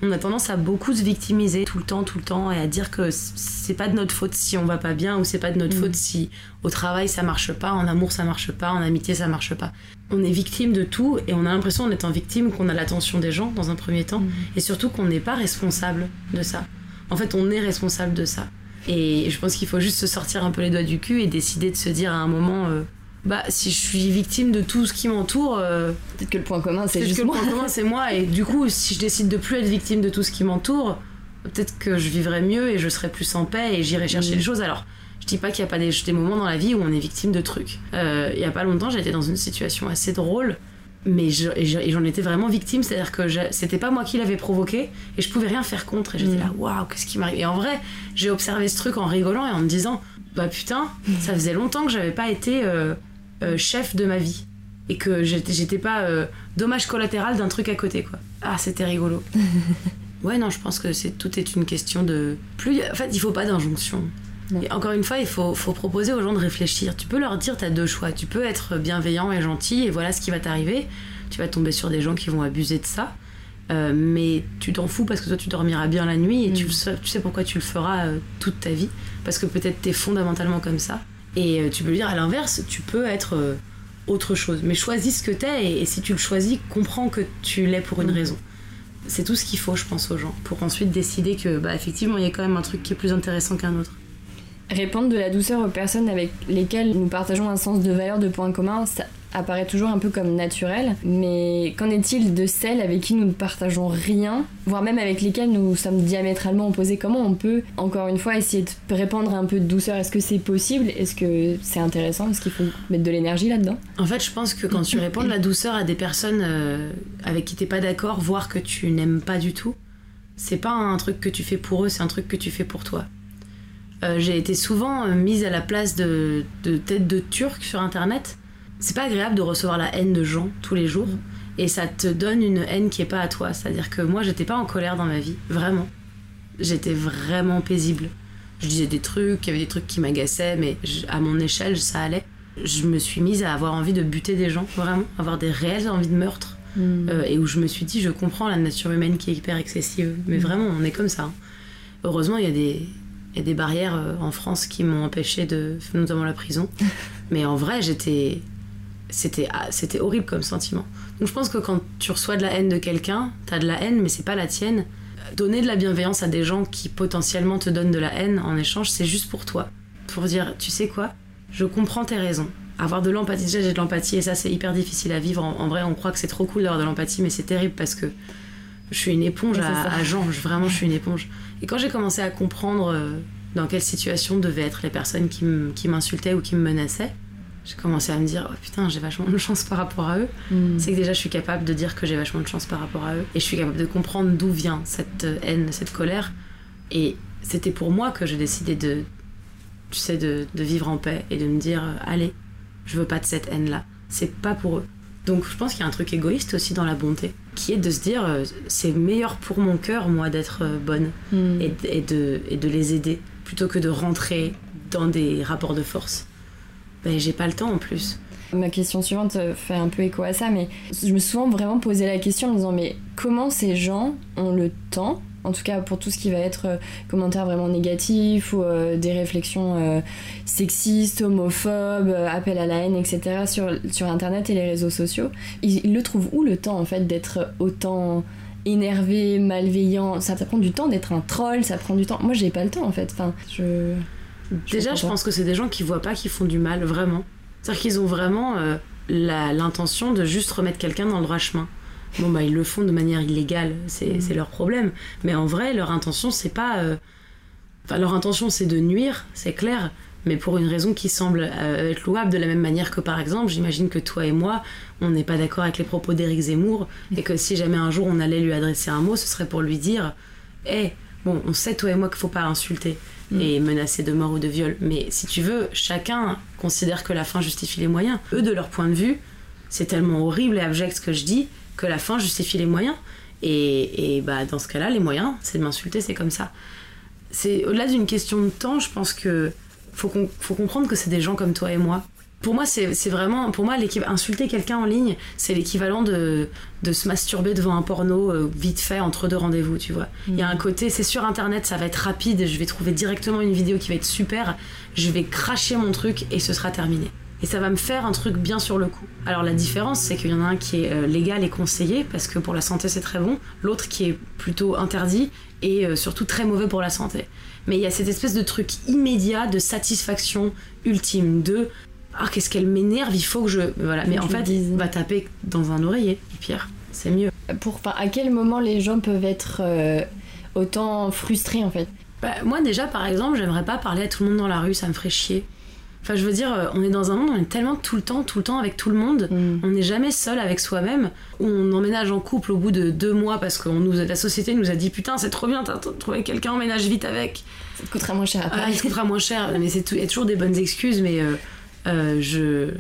[0.04, 2.68] on a tendance à beaucoup se victimiser tout le temps, tout le temps, et à
[2.68, 5.52] dire que c'est pas de notre faute si on va pas bien, ou c'est pas
[5.52, 5.80] de notre mm.
[5.80, 6.30] faute si
[6.64, 9.72] au travail ça marche pas, en amour ça marche pas, en amitié ça marche pas.
[10.10, 13.20] On est victime de tout, et on a l'impression en étant victime qu'on a l'attention
[13.20, 14.32] des gens dans un premier temps, mm.
[14.56, 16.66] et surtout qu'on n'est pas responsable de ça.
[17.10, 18.48] En fait, on est responsable de ça.
[18.88, 21.28] Et je pense qu'il faut juste se sortir un peu les doigts du cul et
[21.28, 22.68] décider de se dire à un moment.
[22.68, 22.84] Euh,
[23.24, 25.58] bah, si je suis victime de tout ce qui m'entoure.
[25.60, 27.36] Euh, peut-être que le point commun, c'est juste que moi.
[27.36, 28.14] Le point commun, c'est moi.
[28.14, 30.98] Et du coup, si je décide de plus être victime de tout ce qui m'entoure,
[31.44, 34.42] peut-être que je vivrai mieux et je serai plus en paix et j'irai chercher les
[34.42, 34.62] choses.
[34.62, 34.86] Alors,
[35.20, 36.92] je dis pas qu'il n'y a pas des, des, moments dans la vie où on
[36.92, 37.80] est victime de trucs.
[37.94, 40.58] Euh, il y a pas longtemps, j'étais dans une situation assez drôle,
[41.06, 45.30] mais j'en étais vraiment victime, c'est-à-dire que c'était pas moi qui l'avais provoqué et je
[45.30, 46.16] pouvais rien faire contre.
[46.16, 46.40] Et j'étais mm.
[46.40, 47.40] là, waouh, qu'est-ce qui m'arrive?
[47.40, 47.80] Et en vrai,
[48.16, 50.02] j'ai observé ce truc en rigolant et en me disant,
[50.36, 50.88] bah putain,
[51.20, 52.96] ça faisait longtemps que j'avais pas été euh,
[53.42, 54.46] euh, chef de ma vie
[54.90, 56.06] et que j'étais pas
[56.58, 58.20] dommage collatéral d'un truc à côté, quoi.
[58.42, 59.24] Ah, c'était rigolo.
[60.24, 62.36] ouais, non, je pense que c'est tout est une question de.
[62.58, 64.04] Plus, en fait, il faut pas d'injonction.
[64.62, 66.96] Et encore une fois, il faut, proposer aux gens de réfléchir.
[66.98, 68.12] Tu peux leur dire, tu as deux choix.
[68.12, 70.88] Tu peux être bienveillant et gentil, et voilà ce qui va t'arriver.
[71.30, 73.16] Tu vas tomber sur des gens qui vont abuser de ça.
[73.72, 76.66] Euh, mais tu t'en fous parce que toi, tu dormiras bien la nuit et tu,
[76.66, 76.98] mm.
[77.02, 78.90] tu, sais pourquoi tu le feras euh, toute ta vie.
[79.24, 81.02] Parce que peut-être tu es fondamentalement comme ça.
[81.36, 83.58] Et euh, tu peux le dire à l'inverse, tu peux être
[84.08, 84.62] autre chose.
[84.64, 87.82] Mais choisis ce que t'es et, et si tu le choisis, comprends que tu l'es
[87.82, 88.16] pour une mm.
[88.16, 88.38] raison.
[89.08, 92.18] C'est tout ce qu'il faut, je pense, aux gens, pour ensuite décider que, bah, effectivement,
[92.18, 93.92] il y a quand même un truc qui est plus intéressant qu'un autre.
[94.72, 98.30] Répondre de la douceur aux personnes avec lesquelles nous partageons un sens de valeur de
[98.30, 99.04] points communs, ça
[99.34, 100.96] apparaît toujours un peu comme naturel.
[101.04, 105.52] Mais qu'en est-il de celles avec qui nous ne partageons rien, voire même avec lesquelles
[105.52, 106.96] nous sommes diamétralement opposés?
[106.96, 109.98] Comment on peut, encore une fois, essayer de répandre un peu de douceur?
[109.98, 110.90] Est-ce que c'est possible?
[110.98, 112.30] Est-ce que c'est intéressant?
[112.30, 113.78] Est-ce qu'il faut mettre de l'énergie là-dedans?
[113.98, 116.92] En fait, je pense que quand tu répands de la douceur à des personnes euh,
[117.26, 119.76] avec qui t'es pas d'accord, voire que tu n'aimes pas du tout,
[120.38, 122.64] c'est pas un truc que tu fais pour eux, c'est un truc que tu fais
[122.64, 123.06] pour toi.
[124.04, 128.38] Euh, j'ai été souvent euh, mise à la place de, tête de turc sur internet.
[128.80, 131.08] C'est pas agréable de recevoir la haine de gens tous les jours
[131.58, 133.54] et ça te donne une haine qui est pas à toi.
[133.54, 135.88] C'est-à-dire que moi j'étais pas en colère dans ma vie, vraiment.
[136.60, 138.10] J'étais vraiment paisible.
[138.60, 141.78] Je disais des trucs, il y avait des trucs qui m'agaçaient, mais à mon échelle
[141.78, 142.24] ça allait.
[142.64, 145.90] Je me suis mise à avoir envie de buter des gens, vraiment, avoir des réelles
[145.90, 146.58] envies de meurtre.
[146.76, 147.10] Hmm.
[147.10, 149.58] Euh, et où je me suis dit, je comprends la nature humaine qui est hyper
[149.58, 151.24] excessive, mais vraiment, on est comme ça.
[151.24, 151.34] Hein.
[152.04, 152.88] Heureusement, il y a des,
[153.34, 156.70] il y a des barrières euh, en France qui m'ont empêché de, notamment la prison.
[157.32, 158.42] Mais en vrai, j'étais,
[159.10, 160.86] c'était, ah, c'était horrible comme sentiment.
[161.20, 163.82] Donc je pense que quand tu reçois de la haine de quelqu'un, t'as de la
[163.82, 164.86] haine, mais c'est pas la tienne.
[165.38, 168.58] Donner de la bienveillance à des gens qui potentiellement te donnent de la haine en
[168.58, 169.70] échange, c'est juste pour toi.
[170.08, 171.14] Pour dire, tu sais quoi,
[171.52, 172.50] je comprends tes raisons.
[172.80, 175.44] Avoir de l'empathie, déjà j'ai de l'empathie et ça c'est hyper difficile à vivre.
[175.44, 177.94] En, vrai, on croit que c'est trop cool d'avoir de l'empathie, mais c'est terrible parce
[177.94, 178.08] que
[178.90, 181.30] je suis une éponge à, à, Jean, vraiment je suis une éponge.
[181.62, 183.20] Et quand j'ai commencé à comprendre euh,
[183.56, 187.14] dans quelle situation devaient être les personnes qui m'insultaient ou qui me menaçaient,
[187.64, 190.28] j'ai commencé à me dire oh putain j'ai vachement de chance par rapport à eux.
[190.50, 190.80] Hmm.
[190.80, 193.06] c'est que déjà je suis capable de dire que j'ai vachement de chance par rapport
[193.06, 193.26] à eux.
[193.36, 196.32] Et je suis capable de comprendre d'où vient cette haine cette colère.
[196.90, 199.04] Et c'était pour moi que j'ai décidé de
[199.92, 202.34] tu sais de, de, vivre en paix et de me dire allez
[202.86, 204.86] je veux pas de cette haine là c'est pas pour eux.
[205.26, 207.78] Donc je pense qu'il y a un truc égoïste aussi dans la bonté, qui est
[207.78, 211.62] de se dire euh, c'est meilleur pour mon cœur, moi, d'être euh, bonne hmm.
[211.62, 214.54] et, de, et de les aider, plutôt que de rentrer
[214.90, 216.28] dans des rapports de force.
[217.04, 218.20] Ben, j'ai pas le temps en plus.
[218.54, 221.50] Ma question suivante euh, fait un peu écho à ça, mais je me suis souvent
[221.50, 225.52] vraiment posé la question en me disant mais comment ces gens ont le temps en
[225.52, 226.78] tout cas pour tout ce qui va être euh,
[227.08, 230.02] commentaires vraiment négatifs ou euh, des réflexions euh,
[230.46, 233.46] sexistes, homophobes, appel à la haine, etc.
[233.46, 235.30] sur, sur Internet et les réseaux sociaux.
[235.62, 238.24] Ils, le trouvent où le temps en fait d'être autant
[238.66, 240.22] énervé, malveillant?
[240.22, 242.20] Ça, prend du temps d'être un troll, ça prend du temps?
[242.22, 243.10] Moi j'ai pas le temps en fait.
[243.12, 243.94] Enfin, je,
[244.70, 247.24] Déjà je pense que c'est des gens qui voient pas qu'ils font du mal vraiment.
[247.62, 248.56] C'est-à-dire qu'ils ont vraiment
[249.08, 251.68] l'intention de juste remettre quelqu'un dans le droit chemin
[252.20, 254.34] bon bah ils le font de manière illégale, c'est mm.
[254.36, 254.92] leur problème.
[255.24, 256.96] Mais en vrai, leur intention c'est pas, euh,
[257.86, 259.92] enfin leur intention c'est de nuire, c'est clair,
[260.26, 263.20] mais pour une raison qui semble euh, être louable de la même manière que par
[263.20, 264.64] exemple, j'imagine que toi et moi,
[265.00, 267.18] on n'est pas d'accord avec les propos d'Éric Zemmour mm.
[267.18, 269.62] et que si jamais un jour on allait lui adresser un mot, ce serait pour
[269.62, 270.14] lui dire,
[270.66, 270.94] hé,
[271.26, 272.98] bon, on sait toi et moi qu'il faut pas insulter
[273.32, 273.42] mm.
[273.42, 277.24] et menacer de mort ou de viol, mais si tu veux, chacun considère que la
[277.24, 278.20] fin justifie les moyens.
[278.34, 279.20] Eux, de leur point de vue,
[279.70, 281.48] c'est tellement horrible et abject ce que je dis
[281.82, 282.96] que la fin justifie les moyens.
[283.42, 286.52] Et, et bah, dans ce cas-là, les moyens, c'est de m'insulter, c'est comme ça.
[287.32, 289.52] C'est au-delà d'une question de temps, je pense que
[289.94, 292.04] faut, faut comprendre que c'est des gens comme toi et moi.
[292.42, 293.76] Pour moi, c'est vraiment, pour moi,
[294.08, 296.50] insulter quelqu'un en ligne, c'est l'équivalent de,
[296.82, 300.08] de, se masturber devant un porno euh, vite fait entre deux rendez-vous, tu vois.
[300.28, 300.60] Il y a un mm.
[300.60, 303.90] côté, c'est sur internet, ça va être rapide, je vais trouver directement une vidéo qui
[303.90, 304.58] va être super,
[304.96, 307.12] je vais cracher mon truc et ce sera terminé.
[307.42, 309.06] Et ça va me faire un truc bien sur le coup.
[309.26, 312.04] Alors la différence, c'est qu'il y en a un qui est euh, légal et conseillé,
[312.04, 315.96] parce que pour la santé c'est très bon, l'autre qui est plutôt interdit et euh,
[315.96, 317.26] surtout très mauvais pour la santé.
[317.68, 320.54] Mais il y a cette espèce de truc immédiat de satisfaction
[320.86, 321.70] ultime, de
[322.14, 324.06] ah qu'est-ce qu'elle m'énerve, il faut que je voilà.
[324.06, 327.32] Mais en fait, il va taper dans un oreiller, pire, c'est mieux.
[327.60, 330.02] Pour à quel moment les gens peuvent être euh,
[330.56, 331.88] autant frustrés en fait?
[332.22, 334.74] Bah, Moi déjà par exemple, j'aimerais pas parler à tout le monde dans la rue,
[334.74, 335.46] ça me ferait chier.
[336.04, 337.96] Enfin, je veux dire, euh, on est dans un monde où on est tellement tout
[337.96, 339.28] le temps, tout le temps avec tout le monde.
[339.30, 339.60] Mm.
[339.64, 341.12] On n'est jamais seul avec soi-même.
[341.40, 344.72] On emménage en couple au bout de deux mois parce que nous, la société nous
[344.72, 347.44] a dit putain, c'est trop bien, t'as trouvé quelqu'un, emménage vite avec.
[347.76, 348.62] Ça te coûtera moins cher après.
[348.66, 349.52] Ah, ça coûtera moins cher.
[349.60, 351.36] Mais c'est il y a toujours des bonnes excuses, mais euh,
[351.88, 352.72] euh, je.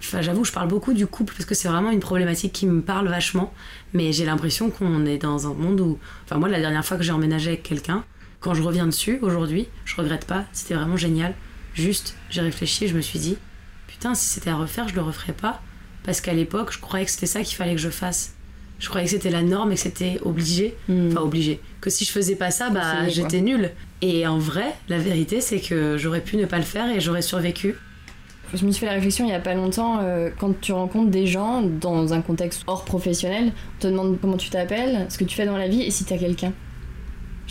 [0.00, 2.80] Enfin, j'avoue, je parle beaucoup du couple parce que c'est vraiment une problématique qui me
[2.80, 3.54] parle vachement.
[3.92, 5.98] Mais j'ai l'impression qu'on est dans un monde où.
[6.24, 8.04] Enfin, moi, la dernière fois que j'ai emménagé avec quelqu'un,
[8.40, 10.44] quand je reviens dessus aujourd'hui, je regrette pas.
[10.52, 11.34] C'était vraiment génial.
[11.74, 13.36] Juste, j'ai réfléchi et je me suis dit,
[13.86, 15.60] putain, si c'était à refaire, je le referais pas.
[16.04, 18.34] Parce qu'à l'époque, je croyais que c'était ça qu'il fallait que je fasse.
[18.78, 20.74] Je croyais que c'était la norme et que c'était obligé.
[20.88, 21.10] Hmm.
[21.12, 21.60] Enfin, obligé.
[21.80, 23.70] Que si je faisais pas ça, bah, j'étais nulle.
[24.00, 27.22] Et en vrai, la vérité, c'est que j'aurais pu ne pas le faire et j'aurais
[27.22, 27.76] survécu.
[28.54, 31.10] Je me suis fait la réflexion il y a pas longtemps, euh, quand tu rencontres
[31.10, 35.24] des gens dans un contexte hors professionnel, on te demande comment tu t'appelles, ce que
[35.24, 36.52] tu fais dans la vie et si t'as quelqu'un.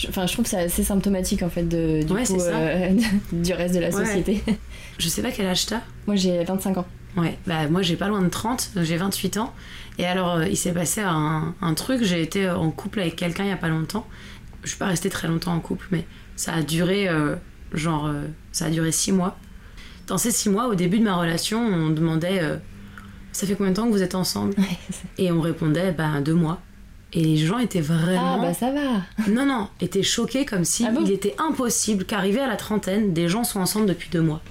[0.08, 2.90] Enfin, je trouve que c'est assez symptomatique en fait de, du, euh,
[3.32, 4.44] du reste de la société.
[4.98, 6.88] Je sais pas quel âge t'as Moi j'ai 25 ans.
[7.18, 9.54] Ouais, bah moi j'ai pas loin de 30, j'ai 28 ans.
[9.98, 13.44] Et alors euh, il s'est passé un, un truc, j'ai été en couple avec quelqu'un
[13.44, 14.08] il y a pas longtemps.
[14.64, 17.36] Je suis pas restée très longtemps en couple, mais ça a duré euh,
[17.74, 18.12] genre
[18.52, 19.38] ça a duré 6 mois.
[20.08, 22.42] Dans ces 6 mois, au début de ma relation, on demandait
[23.34, 24.56] ça fait combien de temps que vous êtes ensemble?
[25.18, 26.62] Et on répondait bah 2 mois.
[27.14, 28.36] Et les gens étaient vraiment.
[28.36, 32.40] Ah bah ça va Non, non, étaient choqués comme si ah il était impossible qu'arrivé
[32.40, 34.42] à la trentaine, des gens soient ensemble depuis deux mois.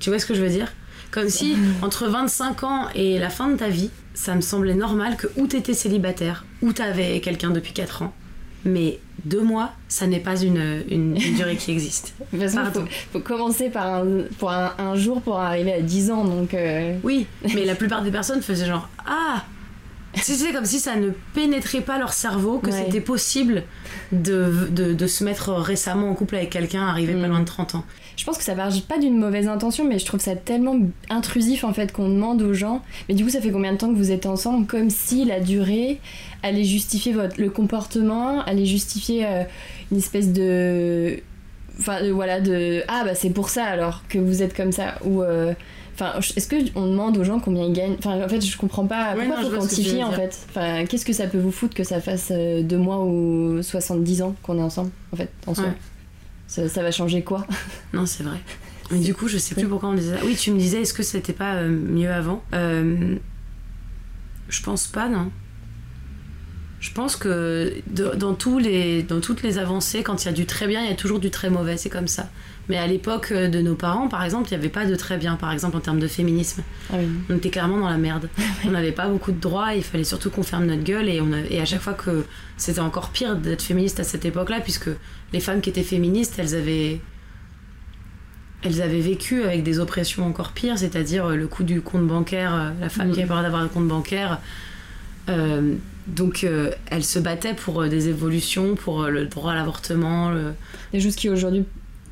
[0.00, 0.72] Tu vois ce que je veux dire?
[1.12, 5.16] Comme si entre 25 ans et la fin de ta vie, ça me semblait normal
[5.16, 8.12] que ou t'étais célibataire, ou t'avais quelqu'un depuis 4 ans.
[8.64, 12.14] Mais deux mois, ça n'est pas une, une, durée qui existe.
[12.32, 16.52] Il faut, faut, commencer par un, pour un, jour pour arriver à 10 ans, donc...
[16.52, 16.96] Euh.
[17.04, 19.44] Oui, mais la plupart des personnes faisaient genre «Ah,
[20.22, 23.64] c'est comme si ça ne pénétrait pas leur cerveau que c'était possible
[24.12, 27.30] de, de, se mettre récemment en couple avec quelqu'un arrivé pas mm.
[27.30, 27.84] loin de 30 ans.
[28.16, 30.76] Je pense que ça part pas d'une mauvaise intention, mais je trouve ça tellement
[31.10, 32.82] intrusif en fait qu'on demande aux gens.
[33.08, 35.40] Mais du coup, ça fait combien de temps que vous êtes ensemble Comme si la
[35.40, 36.00] durée
[36.42, 39.42] allait justifier votre, le comportement, allait justifier euh,
[39.92, 41.18] une espèce de.
[41.78, 42.82] Enfin, voilà, de.
[42.88, 44.94] Ah, bah c'est pour ça alors que vous êtes comme ça.
[45.04, 45.22] Ou.
[45.22, 45.52] Euh,
[45.98, 49.14] Enfin, est-ce qu'on demande aux gens combien ils gagnent Enfin, en fait, je comprends pas.
[49.14, 52.28] Pourquoi faut quantifier en fait Enfin, qu'est-ce que ça peut vous foutre que ça fasse
[52.32, 55.72] euh, deux mois ou 70 ans qu'on est ensemble en fait en soi
[56.46, 57.46] ça, va changer quoi
[57.92, 58.38] Non, c'est vrai.
[58.90, 60.24] Mais du coup, je sais plus pourquoi on disait ça.
[60.24, 63.16] Oui, tu me disais, est-ce que c'était pas euh, mieux avant euh,
[64.48, 65.30] Je pense pas, non.
[66.78, 70.46] Je pense que dans, tous les, dans toutes les avancées, quand il y a du
[70.46, 72.28] très bien, il y a toujours du très mauvais, c'est comme ça.
[72.68, 75.18] Mais à l'époque euh, de nos parents, par exemple, il n'y avait pas de très
[75.18, 76.62] bien, par exemple, en termes de féminisme.
[76.92, 76.96] Ah
[77.30, 78.28] on était clairement dans la merde.
[78.66, 81.08] on n'avait pas beaucoup de droits, il fallait surtout qu'on ferme notre gueule.
[81.08, 82.24] Et, on et à chaque fois que
[82.56, 84.90] c'était encore pire d'être féministe à cette époque-là, puisque
[85.32, 87.00] les femmes qui étaient féministes, elles avaient.
[88.62, 92.54] Elles avaient vécu avec des oppressions encore pires, c'est-à-dire euh, le coût du compte bancaire,
[92.54, 94.40] euh, la femme qui avait peur d'avoir un compte bancaire.
[96.08, 96.46] donc
[96.90, 100.32] elles se battaient pour des évolutions, pour le droit à l'avortement.
[100.92, 101.64] Des choses qui aujourd'hui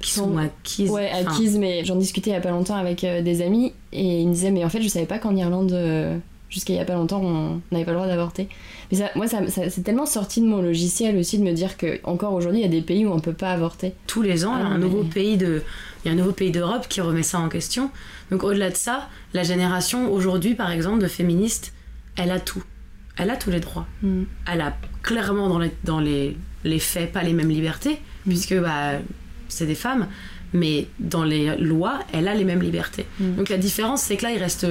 [0.05, 0.91] qui sont acquises.
[0.91, 4.21] Ouais, acquises, mais j'en discutais il y a pas longtemps avec euh, des amis et
[4.21, 6.19] ils me disaient, mais en fait, je savais pas qu'en Irlande, euh,
[6.51, 8.49] jusqu'à il y a pas longtemps, on n'avait pas le droit d'avorter.
[8.93, 12.01] Mais ça, moi, ça, c'est tellement sorti de mon logiciel aussi de me dire que
[12.05, 13.95] encore aujourd'hui, il y a des pays où on peut pas avorter.
[14.07, 15.63] Tous les ans, il y a un ah, nouveau pays de,
[16.05, 17.91] il y a un nouveau pays d'Europe qui remet ça en question.
[18.31, 21.73] Donc au-delà de ça, la génération aujourd'hui, par exemple, de féministes,
[22.17, 22.63] elle a tout.
[23.17, 23.87] Elle a tous les droits.
[24.03, 24.25] Mm.
[24.53, 28.29] Elle a clairement dans les, dans les, les faits pas les mêmes libertés, mm.
[28.29, 28.99] puisque bah,
[29.55, 30.09] c'est des femmes,
[30.53, 33.07] mais dans les lois, elle a les mêmes libertés.
[33.19, 33.37] Mm.
[33.37, 34.67] Donc la différence, c'est que là, il reste,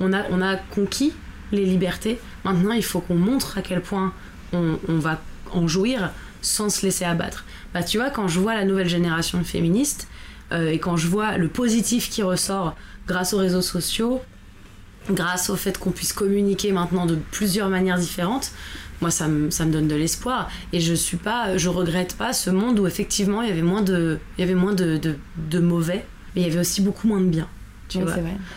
[0.00, 1.12] on a, on a conquis
[1.52, 2.18] les libertés.
[2.44, 4.12] Maintenant, il faut qu'on montre à quel point
[4.52, 5.20] on, va
[5.52, 7.44] en jouir sans se laisser abattre.
[7.74, 10.08] Bah, tu vois, quand je vois la nouvelle génération de féministes
[10.52, 14.22] euh, et quand je vois le positif qui ressort grâce aux réseaux sociaux,
[15.10, 18.52] grâce au fait qu'on puisse communiquer maintenant de plusieurs manières différentes,
[19.00, 22.32] moi ça me, ça me donne de l'espoir et je suis pas je regrette pas
[22.32, 25.58] ce monde où effectivement il y avait moins de il y avait moins de, de,
[25.58, 26.04] mauvais
[26.34, 27.48] mais il y avait aussi beaucoup moins de bien
[27.88, 28.14] Tu vois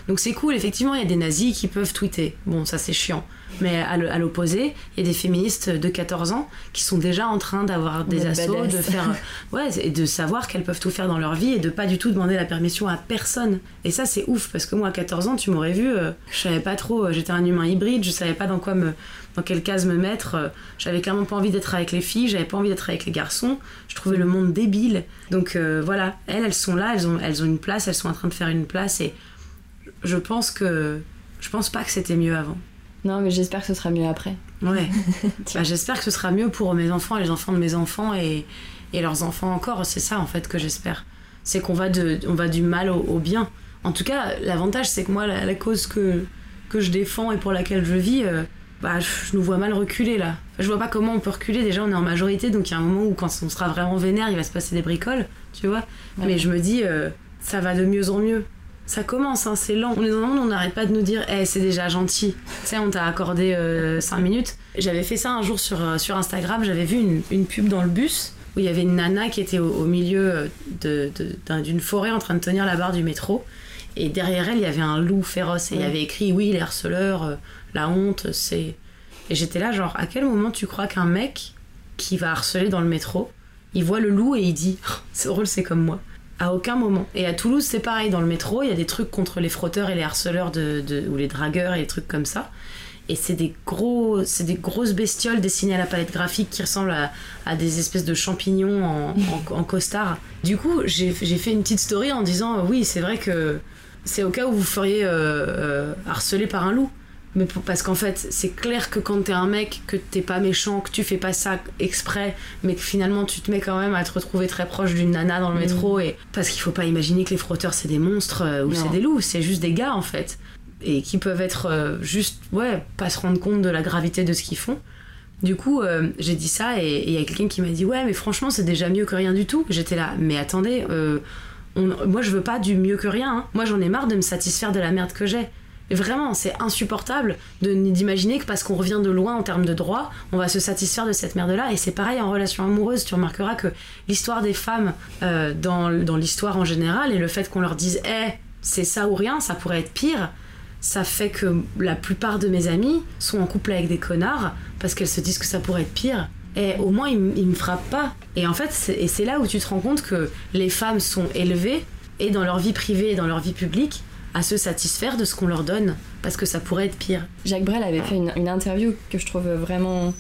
[0.08, 2.36] Donc c'est cool, effectivement, il y a des nazis qui peuvent tweeter.
[2.45, 3.25] Bon, ça c'est chiant.
[3.62, 7.38] Mais à l'opposé, il y a des féministes de 14 ans qui sont déjà en
[7.38, 9.15] train d'avoir des assauts, de faire.
[9.52, 11.97] Ouais, et de savoir qu'elles peuvent tout faire dans leur vie et de pas du
[11.97, 13.60] tout demander la permission à personne.
[13.84, 16.38] Et ça, c'est ouf, parce que moi, à 14 ans, tu m'aurais vu, euh, je
[16.38, 18.93] savais pas trop, euh, j'étais un humain hybride, je savais pas dans quoi me.
[19.36, 20.36] Dans quelle case me mettre.
[20.36, 23.12] Euh, j'avais clairement pas envie d'être avec les filles, j'avais pas envie d'être avec les
[23.12, 23.60] garçons.
[23.88, 25.04] Je trouvais le monde débile.
[25.32, 28.13] Donc voilà, elles, elles sont là, elles ont, elles ont une place, elles sont en
[28.13, 29.13] train de faire une place et
[30.04, 31.02] je pense que.
[31.39, 32.58] Je pense pas que c'était mieux avant.
[33.06, 34.36] Non, mais j'espère que ce sera mieux après.
[34.62, 34.89] Ouais.
[35.54, 38.13] bah, j'espère que ce sera mieux pour mes enfants et les enfants de mes enfants
[38.13, 38.46] et,
[38.92, 39.86] et leurs enfants encore.
[39.86, 41.06] C'est ça, en fait, que j'espère.
[41.46, 43.50] C'est qu'on va, de, on va du mal au, bien.
[43.86, 46.26] En tout cas, l'avantage, c'est que moi, la, cause que,
[46.68, 48.44] que je défends et pour laquelle je vis, euh,
[48.82, 50.36] bah, je, nous vois mal reculer là.
[50.58, 51.63] je vois pas comment on peut reculer.
[51.63, 53.68] Déjà, on est en majorité, donc il y a un moment où, quand on sera
[53.68, 55.84] vraiment vénère, il va se passer des bricoles, tu vois.
[56.18, 57.10] Mais je me dis, euh,
[57.42, 58.46] ça va de mieux en mieux
[58.89, 59.94] ça commence, hein, c'est lent.
[59.98, 61.89] On est dans un monde où on n'arrête pas de nous dire, eh, c'est déjà
[61.89, 62.36] gentil.
[62.62, 63.54] Tu sais, on t'a accordé
[64.00, 64.58] 5 euh, minutes.
[64.80, 67.84] J'avais fait ça un jour sur, euh, sur Instagram, j'avais vu une, une, pub dans
[67.84, 70.50] le bus où il y avait une nana qui était au, milieu
[70.82, 73.46] d'une de, forêt en train de tenir la barre du métro.
[73.95, 75.71] Et derrière elle, il y avait un loup féroce.
[75.71, 77.38] Et il y avait écrit, oui, les harceleurs,
[77.73, 78.75] la honte, c'est.
[79.30, 81.54] Et j'étais là, genre, à quel moment tu crois qu'un mec
[81.97, 83.32] qui va harceler dans le métro,
[83.73, 85.99] il voit le loup et il dit, oh, c'est drôle, c'est comme moi.
[86.39, 87.06] À aucun moment.
[87.15, 88.10] Et à Toulouse, c'est pareil.
[88.10, 91.06] Dans le métro, il y a des trucs contre les frotteurs et les harceleurs de,
[91.10, 92.49] ou les dragueurs et les trucs comme ça.
[93.10, 96.95] Et c'est des gros, c'est des grosses bestioles dessinées à la palette graphique qui ressemblent
[97.45, 99.15] à, des espèces de champignons en,
[99.52, 100.17] en, costard.
[100.43, 103.60] Du coup, j'ai fait une petite story en disant oui, c'est vrai que
[104.10, 106.91] c'est au cas où vous feriez euh, euh, harceler par un loup.
[107.36, 110.80] Mais parce qu'en fait, c'est clair que quand t'es un mec, que t'es pas méchant,
[110.80, 114.04] que tu fais pas ça exprès, mais que finalement tu te mets quand même à
[114.04, 115.60] te retrouver très proche d'une nana dans le mm.
[115.60, 118.74] métro, et parce qu'il faut pas imaginer que les frotteurs c'est des monstres euh, ou
[118.74, 120.39] c'est des loups, c'est juste des gars en fait,
[120.82, 124.34] et qui peuvent être euh, juste, ouais, pas se rendre compte de la gravité de
[124.34, 124.80] ce qu'ils font.
[125.43, 128.04] Du coup, euh, j'ai dit ça, et il y a quelqu'un qui m'a dit, ouais,
[128.04, 129.65] mais franchement, c'est déjà mieux que rien du tout.
[129.69, 130.86] J'étais là, mais attendez,
[131.75, 133.45] moi je veux pas du mieux que rien, hein.
[133.53, 135.47] moi j'en ai marre de me satisfaire de la merde que j'ai.
[135.91, 140.38] Vraiment, c'est insupportable d'imaginer que parce qu'on revient de loin en termes de droit, on
[140.38, 141.71] va se satisfaire de cette merde-là.
[141.71, 143.05] Et c'est pareil en relation amoureuse.
[143.05, 143.69] Tu remarqueras que
[144.08, 148.29] l'histoire des femmes euh, dans, l'histoire en général et le fait qu'on leur dise Eh,
[148.62, 150.29] c'est ça ou rien, ça pourrait être pire,
[150.82, 154.93] ça fait que la plupart de mes amis sont en couple avec des connards parce
[154.93, 156.29] qu'elles se disent que ça pourrait être pire.
[156.56, 158.14] Et au moins, ils, ils me frappent pas.
[158.36, 161.84] Et en fait, c'est là où tu te rends compte que les femmes sont élevées
[162.20, 165.36] et dans leur vie privée et dans leur vie publique à se satisfaire de ce
[165.36, 167.28] qu'on leur donne, parce que ça pourrait être pire.
[167.46, 170.14] Jacques Brel avait fait une, interview que je trouve vraiment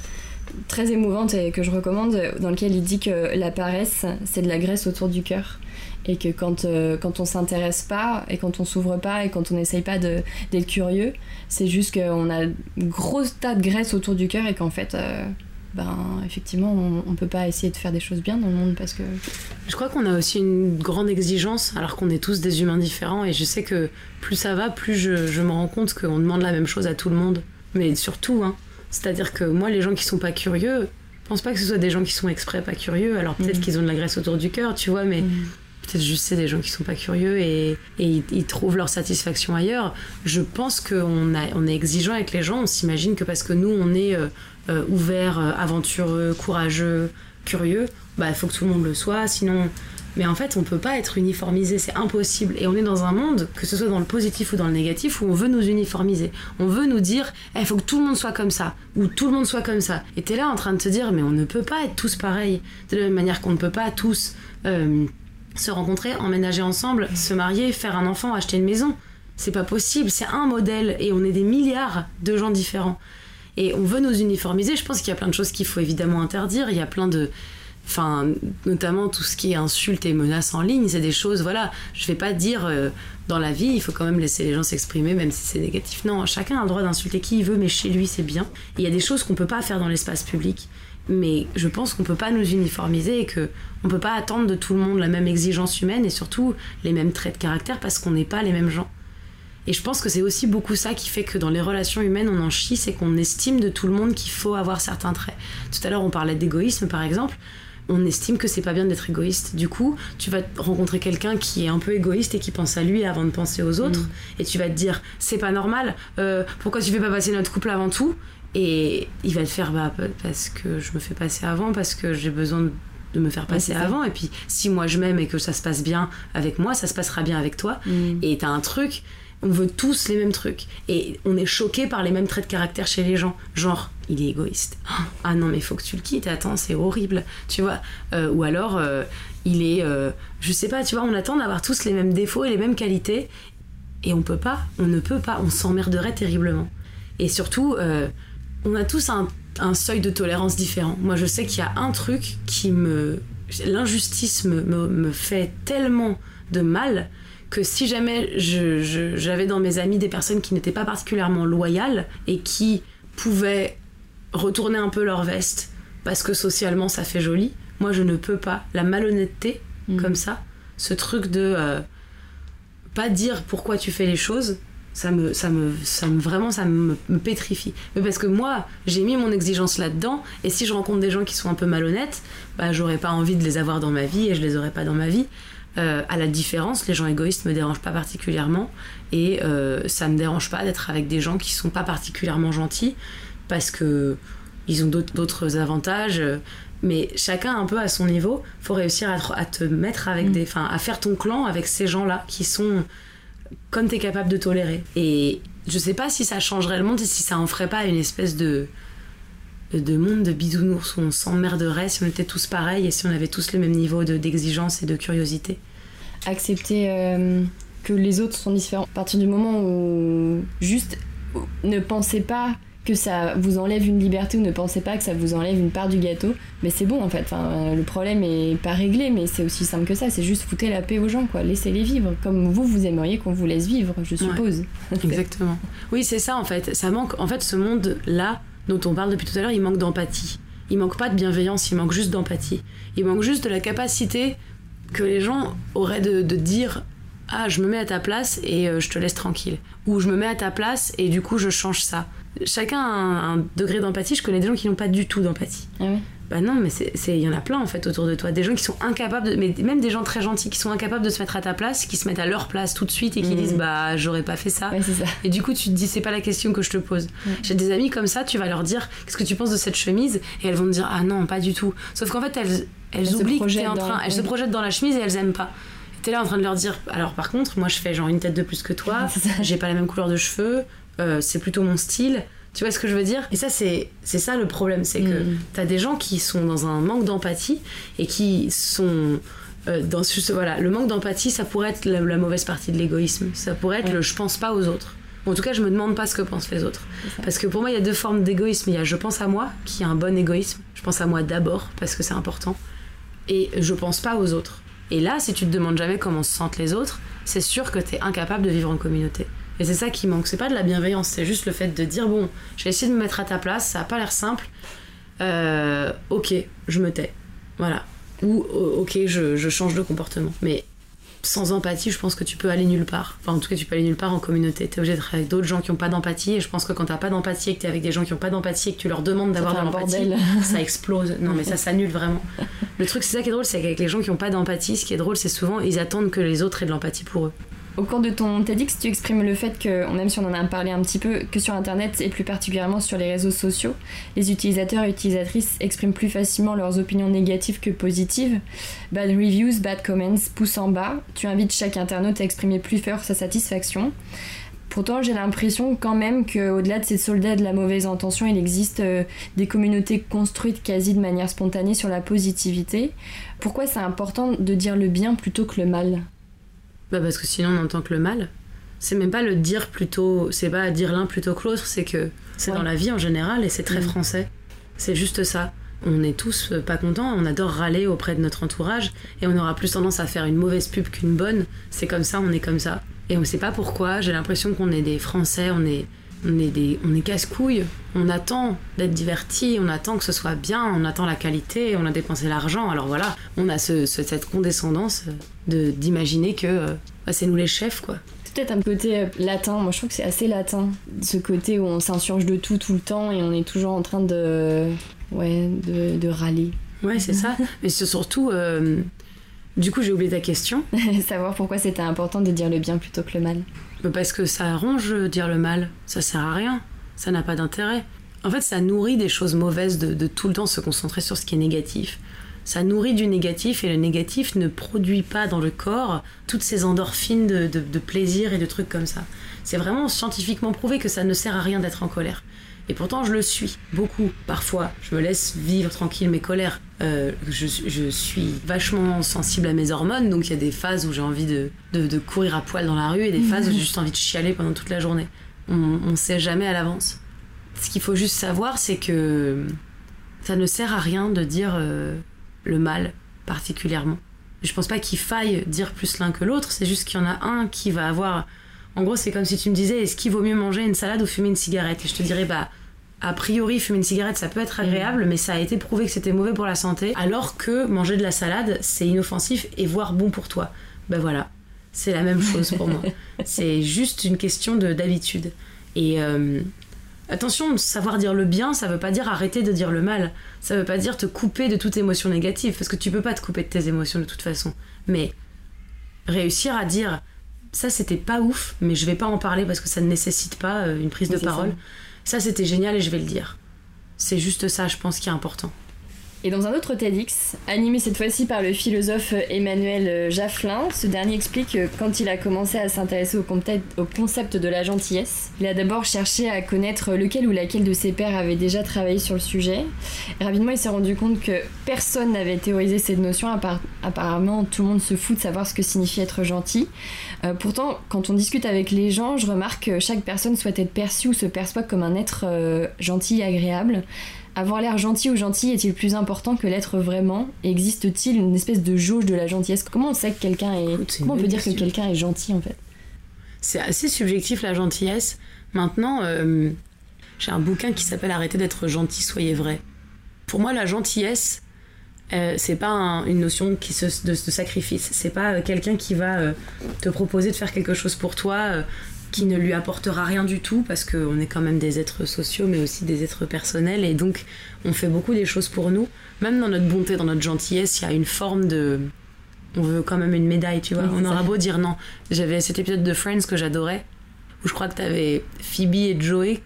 [0.67, 4.47] très émouvante et que je recommande, dans lequel il dit que la paresse, c'est de
[4.47, 5.59] la graisse autour du cœur.
[6.05, 9.51] Et que quand, euh, quand on s'intéresse pas, et quand on s'ouvre pas, et quand
[9.51, 11.13] on n'essaye pas d'être curieux,
[11.49, 14.95] c'est juste qu'on a un gros tas de graisse autour du cœur et qu'en fait,
[14.95, 15.25] euh,
[15.75, 18.75] ben, effectivement, on, ne peut pas essayer de faire des choses bien dans le monde
[18.75, 19.03] parce que.
[19.67, 23.23] Je crois qu'on a aussi une grande exigence alors qu'on est tous des humains différents
[23.23, 26.51] et je sais que plus ça va, plus je, me rends compte qu'on demande la
[26.51, 27.43] même chose à tout le monde.
[27.75, 28.55] Mais surtout, hein.
[28.89, 30.89] C'est-à-dire que moi, les gens qui sont pas curieux,
[31.23, 33.19] je pense pas que ce soit des gens qui sont exprès pas curieux.
[33.19, 33.61] Alors peut-être mm.
[33.61, 35.21] qu'ils ont de la graisse autour du cœur, tu vois, mais.
[35.21, 35.29] Mm.
[35.81, 39.55] Peut-être juste c'est des gens qui sont pas curieux et, et ils, trouvent leur satisfaction
[39.55, 39.95] ailleurs.
[40.23, 42.61] Je pense qu'on on est exigeant avec les gens.
[42.61, 44.27] On s'imagine que parce que nous on est euh,
[44.69, 47.11] euh, ouvert, euh, aventureux, courageux,
[47.45, 49.69] curieux, bah il faut que tout le monde le soit, sinon.
[50.15, 52.55] Mais en fait, on peut pas être uniformisé, c'est impossible.
[52.57, 54.73] Et on est dans un monde, que ce soit dans le positif ou dans le
[54.73, 56.31] négatif, où on veut nous uniformiser.
[56.59, 59.07] On veut nous dire, il eh, faut que tout le monde soit comme ça, ou
[59.07, 60.03] tout le monde soit comme ça.
[60.17, 62.15] Et t'es là en train de te dire, mais on ne peut pas être tous
[62.15, 62.61] pareils.
[62.89, 65.05] De la même manière qu'on ne peut pas tous euh,
[65.55, 68.95] se rencontrer, emménager ensemble, se marier, faire un enfant, acheter une maison.
[69.37, 72.99] C'est pas possible, c'est un modèle et on est des milliards de gens différents.
[73.59, 74.75] Et on veut nous uniformiser.
[74.75, 76.69] Je pense qu'il y a plein de choses qu'il faut évidemment interdire.
[76.71, 77.29] Il y a plein de.
[77.85, 78.27] Enfin,
[78.65, 82.05] notamment tout ce qui est insultes et menaces en ligne, c'est des choses, voilà, je
[82.05, 82.89] vais pas dire euh,
[83.27, 86.05] dans la vie, il faut quand même laisser les gens s'exprimer, même si c'est négatif.
[86.05, 88.45] Non, chacun a le droit d'insulter qui il veut, mais chez lui, c'est bien.
[88.77, 90.69] Il y a des choses qu'on peut pas faire dans l'espace public
[91.09, 93.49] mais je pense qu'on peut pas nous uniformiser et que
[93.83, 96.93] on peut pas attendre de tout le monde la même exigence humaine et surtout les
[96.93, 98.87] mêmes traits de caractère parce qu'on n'est pas les mêmes gens.
[99.67, 102.29] Et je pense que c'est aussi beaucoup ça qui fait que dans les relations humaines,
[102.29, 105.35] on en chie, c'est qu'on estime de tout le monde qu'il faut avoir certains traits.
[105.71, 107.37] Tout à l'heure, on parlait d'égoïsme, par exemple.
[107.87, 109.55] On estime que c'est pas bien d'être égoïste.
[109.55, 112.83] Du coup, tu vas rencontrer quelqu'un qui est un peu égoïste et qui pense à
[112.83, 114.01] lui avant de penser aux autres.
[114.01, 114.09] Mm.
[114.39, 117.51] Et tu vas te dire, c'est pas normal, euh, pourquoi tu fais pas passer notre
[117.51, 118.15] couple avant tout?
[118.55, 122.13] Et il va te faire, bah, parce que je me fais passer avant, parce que
[122.13, 122.69] j'ai besoin
[123.13, 124.03] de me faire passer avant.
[124.03, 126.87] Et puis, si moi je m'aime et que ça se passe bien avec moi, ça
[126.87, 127.79] se passera bien avec toi.
[127.85, 128.19] Mm.
[128.21, 129.03] Et t'as un truc,
[129.41, 130.65] on veut tous les mêmes trucs.
[130.87, 133.37] Et on est choqué par les mêmes traits de caractère chez les gens.
[133.55, 134.77] Genre, il est égoïste.
[135.23, 136.27] Ah non, mais faut que tu le quittes.
[136.27, 137.23] Attends, c'est horrible.
[137.47, 137.81] Tu vois
[138.13, 139.03] euh, Ou alors, euh,
[139.45, 139.83] il est.
[139.83, 142.57] Euh, je sais pas, tu vois, on attend d'avoir tous les mêmes défauts et les
[142.57, 143.29] mêmes qualités.
[144.03, 144.61] Et on peut pas.
[144.77, 145.41] On ne peut pas.
[145.43, 146.69] On s'emmerderait terriblement.
[147.19, 147.75] Et surtout,
[148.63, 150.97] on a tous un seuil de tolérance différent.
[151.01, 153.21] Moi, je sais qu'il y a un truc qui me.
[153.65, 156.17] L'injustice me, fait tellement
[156.51, 157.09] de mal
[157.49, 162.39] que si jamais j'avais dans mes amis des personnes qui n'étaient pas particulièrement loyales et
[162.39, 162.83] qui
[163.15, 163.77] pouvaient
[164.33, 165.71] retourner un peu leur veste
[166.03, 168.63] parce que socialement ça fait joli, moi je ne peux pas.
[168.73, 170.01] La malhonnêteté, mm.
[170.01, 170.41] comme ça,
[170.77, 171.79] ce truc de euh,
[172.93, 174.57] pas dire pourquoi tu fais les choses,
[174.93, 177.73] ça me, ça me, ça me vraiment, ça me, pétrifie.
[177.95, 181.23] Mais parce que moi, j'ai mis mon exigence là-dedans, et si je rencontre des gens
[181.23, 182.21] qui sont un peu malhonnêtes,
[182.57, 184.83] bah, j'aurais pas envie de les avoir dans ma vie, et je les aurais pas
[184.83, 185.27] dans ma vie.
[185.79, 188.69] Euh, à la différence, les gens égoïstes me dérangent pas particulièrement,
[189.13, 192.95] et euh, ça me dérange pas d'être avec des gens qui sont pas particulièrement gentils,
[193.47, 194.17] parce que
[194.67, 196.21] ils ont d'autres avantages.
[196.81, 200.31] Mais chacun un peu à son niveau, faut réussir à, te mettre avec mm.
[200.31, 202.83] des, enfin, à faire ton clan avec ces gens-là qui sont
[203.71, 204.83] comme tu es capable de tolérer.
[204.95, 207.85] Et je sais pas si ça changerait le monde et si ça en ferait pas
[207.85, 208.67] une espèce de,
[209.73, 213.09] de monde de bisounours où on s'emmerderait si on était tous pareils et si on
[213.09, 215.59] avait tous le même niveau d'exigence et de curiosité.
[216.25, 217.43] Accepter euh,
[217.83, 218.83] que les autres sont différents.
[218.83, 220.97] À partir du moment où juste
[221.63, 222.55] ne pensez pas
[222.85, 225.69] que ça vous enlève une liberté ou ne pensez pas que ça vous enlève une
[225.69, 227.21] part du gâteau, mais c'est bon en fait.
[227.21, 230.09] Enfin, le problème est pas réglé, mais c'est aussi simple que ça.
[230.09, 231.43] C'est juste foutre la paix aux gens, quoi.
[231.43, 234.63] Laissez-les vivre comme vous, vous aimeriez qu'on vous laisse vivre, je suppose.
[235.03, 235.57] exactement.
[235.91, 236.75] Oui, c'est ça en fait.
[236.75, 237.19] Ça manque.
[237.19, 240.39] En fait, ce monde-là dont on parle depuis tout à l'heure, il manque d'empathie.
[240.71, 242.63] Il manque pas de bienveillance, il manque juste d'empathie.
[242.95, 244.35] Il manque juste de la capacité
[244.93, 246.83] que les gens auraient de, de dire
[247.27, 250.09] ah je me mets à ta place et euh, je te laisse tranquille ou je
[250.09, 252.07] me mets à ta place et du coup je change ça
[252.45, 254.15] chacun a un, degré d'empathie.
[254.15, 255.67] Je connais des gens qui n'ont pas du tout d'empathie.
[255.79, 256.69] Ah oui bah non, mais
[257.07, 258.31] il y en a plein en fait autour de toi.
[258.31, 261.03] Des gens qui sont incapables, de, mais même des gens très gentils qui sont incapables
[261.03, 263.17] de se mettre à ta place, qui se mettent à leur place tout de suite
[263.17, 263.35] et qui mmh.
[263.35, 264.69] disent bah j'aurais pas fait ça.
[265.23, 267.07] Et du coup tu te dis c'est pas la question que je te pose.
[267.41, 269.75] J'ai des amis comme ça, tu vas leur dire qu'est-ce que tu penses de cette
[269.75, 270.21] chemise?
[270.43, 271.73] Et elles vont te dire ah non pas du tout.
[271.95, 274.71] Sauf qu'en fait elles, elles, oublient que t'es en train, elles se projettent dans la
[274.71, 275.51] chemise et elles aiment pas.
[276.01, 278.21] T'es là en train de leur dire alors par contre moi je fais genre une
[278.21, 279.07] tête de plus que toi,
[279.41, 280.63] j'ai pas la même couleur de cheveux,
[280.99, 282.23] euh, c'est plutôt mon style.
[282.53, 283.27] Tu vois ce que je veux dire?
[283.31, 284.83] Et ça, c'est ça le problème.
[284.83, 285.37] C'est que mm.
[285.53, 287.59] tu as des gens qui sont dans un manque d'empathie
[287.97, 289.19] et qui sont.
[289.67, 293.29] Euh, dans ce, voilà, le manque d'empathie, ça pourrait être la, mauvaise partie de l'égoïsme.
[293.33, 294.95] Ça pourrait être le je pense pas aux autres.
[295.25, 296.81] En tout cas, je me demande pas ce que pensent les autres.
[297.23, 298.71] Parce que pour moi, il y a deux formes d'égoïsme.
[298.71, 300.61] Il y a je pense à moi, qui est un bon égoïsme.
[300.73, 302.55] Je pense à moi d'abord, parce que c'est important.
[303.29, 304.61] Et je pense pas aux autres.
[304.91, 307.79] Et là, si tu te demandes jamais comment se sentent les autres, c'est sûr que
[307.79, 309.27] tu es incapable de vivre en communauté.
[309.59, 310.27] Et c'est ça qui manque.
[310.27, 312.91] C'est pas de la bienveillance, c'est juste le fait de dire bon, je vais essayer
[312.91, 314.49] de me mettre à ta place, ça a pas l'air simple.
[315.21, 316.33] Euh, ok,
[316.67, 317.13] je me tais.
[317.57, 317.85] Voilà.
[318.23, 320.33] Ou ok, je, je, change de comportement.
[320.41, 320.65] Mais
[321.21, 323.17] sans empathie, je pense que tu peux aller nulle part.
[323.21, 324.67] Enfin, en tout cas, tu peux aller nulle part en communauté.
[324.67, 326.35] Tu es obligé d'être avec d'autres gens qui n'ont pas d'empathie.
[326.35, 328.05] Et je pense que quand t'as pas d'empathie et que tu es avec des gens
[328.05, 330.11] qui n'ont pas d'empathie et que tu leur demandes d'avoir de l'empathie,
[330.43, 331.15] ça explose.
[331.19, 332.21] Non, mais ça s'annule vraiment.
[332.77, 334.77] Le truc, c'est ça qui est drôle, c'est qu'avec les gens qui n'ont pas d'empathie,
[334.77, 337.27] ce qui est drôle, c'est souvent ils attendent que les autres aient de l'empathie pour
[337.27, 337.33] eux.
[337.79, 340.43] Au cours de ton TEDx, tu exprimes le fait que, même si on en a
[340.43, 343.73] parlé un petit peu, que sur Internet et plus particulièrement sur les réseaux sociaux,
[344.17, 348.41] les utilisateurs et utilisatrices expriment plus facilement leurs opinions négatives que positives.
[348.91, 350.95] Bad reviews, bad comments, pouce en bas.
[351.15, 353.93] Tu invites chaque internaute à exprimer plus fort sa satisfaction.
[354.67, 358.81] Pourtant, j'ai l'impression quand même qu'au-delà de ces soldats de la mauvaise intention, il existe
[358.81, 359.05] euh,
[359.37, 362.91] des communautés construites quasi de manière spontanée sur la positivité.
[363.39, 366.01] Pourquoi c'est important de dire le bien plutôt que le mal?
[366.91, 368.29] Bah parce que sinon on entend que le mal.
[368.79, 372.09] C'est même pas le dire plutôt, c'est pas dire l'un plutôt que l'autre, c'est que
[372.37, 373.89] c'est dans la vie en général et c'est très mm.
[373.89, 374.29] français.
[374.77, 375.53] C'est juste ça.
[375.85, 379.55] On est tous pas contents, on adore râler auprès de notre entourage et on aura
[379.55, 381.45] plus tendance à faire une mauvaise pub qu'une bonne.
[381.69, 382.81] C'est comme ça, on est comme ça.
[383.09, 385.85] Et on sait pas pourquoi, j'ai l'impression qu'on est des Français, on est
[386.25, 387.65] on est, des, on est casse-couilles,
[387.95, 391.85] on attend d'être diverti, on attend que ce soit bien, on attend la qualité, on
[391.85, 392.69] a dépensé l'argent.
[392.69, 395.05] Alors voilà, on a cette condescendance
[395.47, 396.73] de, d'imaginer que euh,
[397.05, 397.95] bah, c'est nous les chefs, quoi.
[398.23, 400.69] C'est peut-être un côté euh, latin, moi je trouve que c'est assez latin,
[401.01, 403.81] ce côté où on s'insurge de tout tout le temps et on est toujours en
[403.81, 404.69] train de,
[405.11, 406.51] ouais, de, râler.
[406.83, 407.35] Ouais, c'est ça.
[407.63, 408.81] Mais c'est surtout, euh,
[409.57, 410.63] du coup j'ai oublié ta question.
[411.07, 413.37] Savoir pourquoi c'était important de dire le bien plutôt que le mal.
[413.93, 415.69] Parce que ça arrange dire le mal.
[415.85, 416.61] Ça sert à rien.
[416.95, 417.85] Ça n'a pas d'intérêt.
[418.23, 421.25] En fait, ça nourrit des choses mauvaises de, tout le temps se concentrer sur ce
[421.25, 421.99] qui est négatif.
[422.43, 426.65] Ça nourrit du négatif et le négatif ne produit pas dans le corps toutes ces
[426.65, 429.03] endorphines de, de plaisir et de trucs comme ça.
[429.43, 432.23] C'est vraiment scientifiquement prouvé que ça ne sert à rien d'être en colère.
[432.69, 434.11] Et pourtant, je le suis beaucoup.
[434.27, 436.61] Parfois, je me laisse vivre tranquille mes colères.
[436.81, 440.93] Euh, je, suis vachement sensible à mes hormones, donc il y a des phases où
[440.93, 443.59] j'ai envie de, de, courir à poil dans la rue et des phases où j'ai
[443.59, 445.07] juste envie de chialer pendant toute la journée.
[445.49, 446.99] On ne sait jamais à l'avance.
[447.59, 449.47] Ce qu'il faut juste savoir, c'est que
[450.21, 451.97] ça ne sert à rien de dire euh,
[452.43, 452.93] le mal
[453.25, 453.97] particulièrement.
[454.43, 457.07] Je pense pas qu'il faille dire plus l'un que l'autre, c'est juste qu'il y en
[457.07, 458.27] a un qui va avoir.
[458.75, 461.01] En gros, c'est comme si tu me disais est-ce qu'il vaut mieux manger une salade
[461.01, 461.83] ou fumer une cigarette?
[461.83, 462.49] Et je te dirais bah
[463.01, 465.91] a priori, fumer une cigarette, ça peut être agréable, mais ça a été prouvé que
[465.91, 469.93] c'était mauvais pour la santé, alors que manger de la salade, c'est inoffensif et voire
[469.93, 470.51] bon pour toi.
[470.89, 471.29] Ben voilà,
[471.71, 472.81] c'est la même chose pour moi.
[473.25, 475.31] C'est juste une question d'habitude.
[475.75, 476.41] Et euh,
[477.09, 480.11] attention, savoir dire le bien, ça veut pas dire arrêter de dire le mal.
[480.41, 483.13] Ça veut pas dire te couper de toute émotion négative, parce que tu peux pas
[483.13, 484.53] te couper de tes émotions de toute façon.
[484.87, 485.13] Mais
[486.07, 487.01] réussir à dire
[487.51, 490.37] ça c'était pas ouf, mais je vais pas en parler parce que ça ne nécessite
[490.37, 491.49] pas euh, une prise de parole.
[491.49, 491.55] Ça,
[492.17, 493.37] c'était génial et je vais le dire.
[493.97, 495.51] C'est juste ça, je pense, qui est important.
[496.25, 501.15] Et dans un autre TEDx, animé cette fois-ci par le philosophe Emmanuel Jafflin, ce dernier
[501.15, 505.53] explique que quand il a commencé à s'intéresser au, concept de la gentillesse, il a
[505.53, 509.21] d'abord cherché à connaître lequel ou laquelle de ses pairs avait déjà travaillé sur le
[509.21, 509.63] sujet.
[510.19, 513.29] rapidement, il s'est rendu compte que personne n'avait théorisé cette notion,
[513.81, 516.67] apparemment tout le monde se fout de savoir ce que signifie être gentil.
[517.23, 520.73] Euh, pourtant, quand on discute avec les gens, je remarque que chaque personne souhaite être
[520.73, 523.83] perçue ou se perçoit comme un être euh, gentil et agréable.
[524.35, 527.27] Avoir l'air gentil ou gentil est-il plus important que l'être vraiment?
[527.43, 529.63] Existe-t-il une espèce de jauge de la gentillesse?
[529.63, 530.99] Comment on sait que quelqu'un est.
[530.99, 532.55] Comment on peut dire que quelqu'un est gentil en fait?
[533.41, 535.17] C'est assez subjectif la gentillesse.
[535.53, 536.51] Maintenant, euh,
[537.17, 539.59] j'ai un bouquin qui s'appelle Arrêtez d'être gentil, soyez vrai.
[540.27, 541.41] Pour moi, la gentillesse,
[542.13, 542.69] euh, c'est pas
[543.07, 544.89] une notion qui se, de, de sacrifice.
[544.91, 546.33] C'est pas euh, quelqu'un qui va
[546.81, 548.63] te proposer de faire quelque chose pour toi
[549.11, 552.47] qui ne lui apportera rien du tout parce qu'on est quand même des êtres sociaux
[552.47, 554.25] mais aussi des êtres personnels et donc
[554.65, 555.87] on fait beaucoup des choses pour nous.
[556.21, 558.79] Même dans notre bonté, dans notre gentillesse, il y a une forme de...
[559.55, 560.83] On veut quand même une médaille, tu vois.
[560.93, 561.75] on aura beau dire non.
[562.11, 563.85] J'avais cet épisode de Friends que j'adorais
[564.43, 566.41] où je crois que tu avais Phoebe et Joey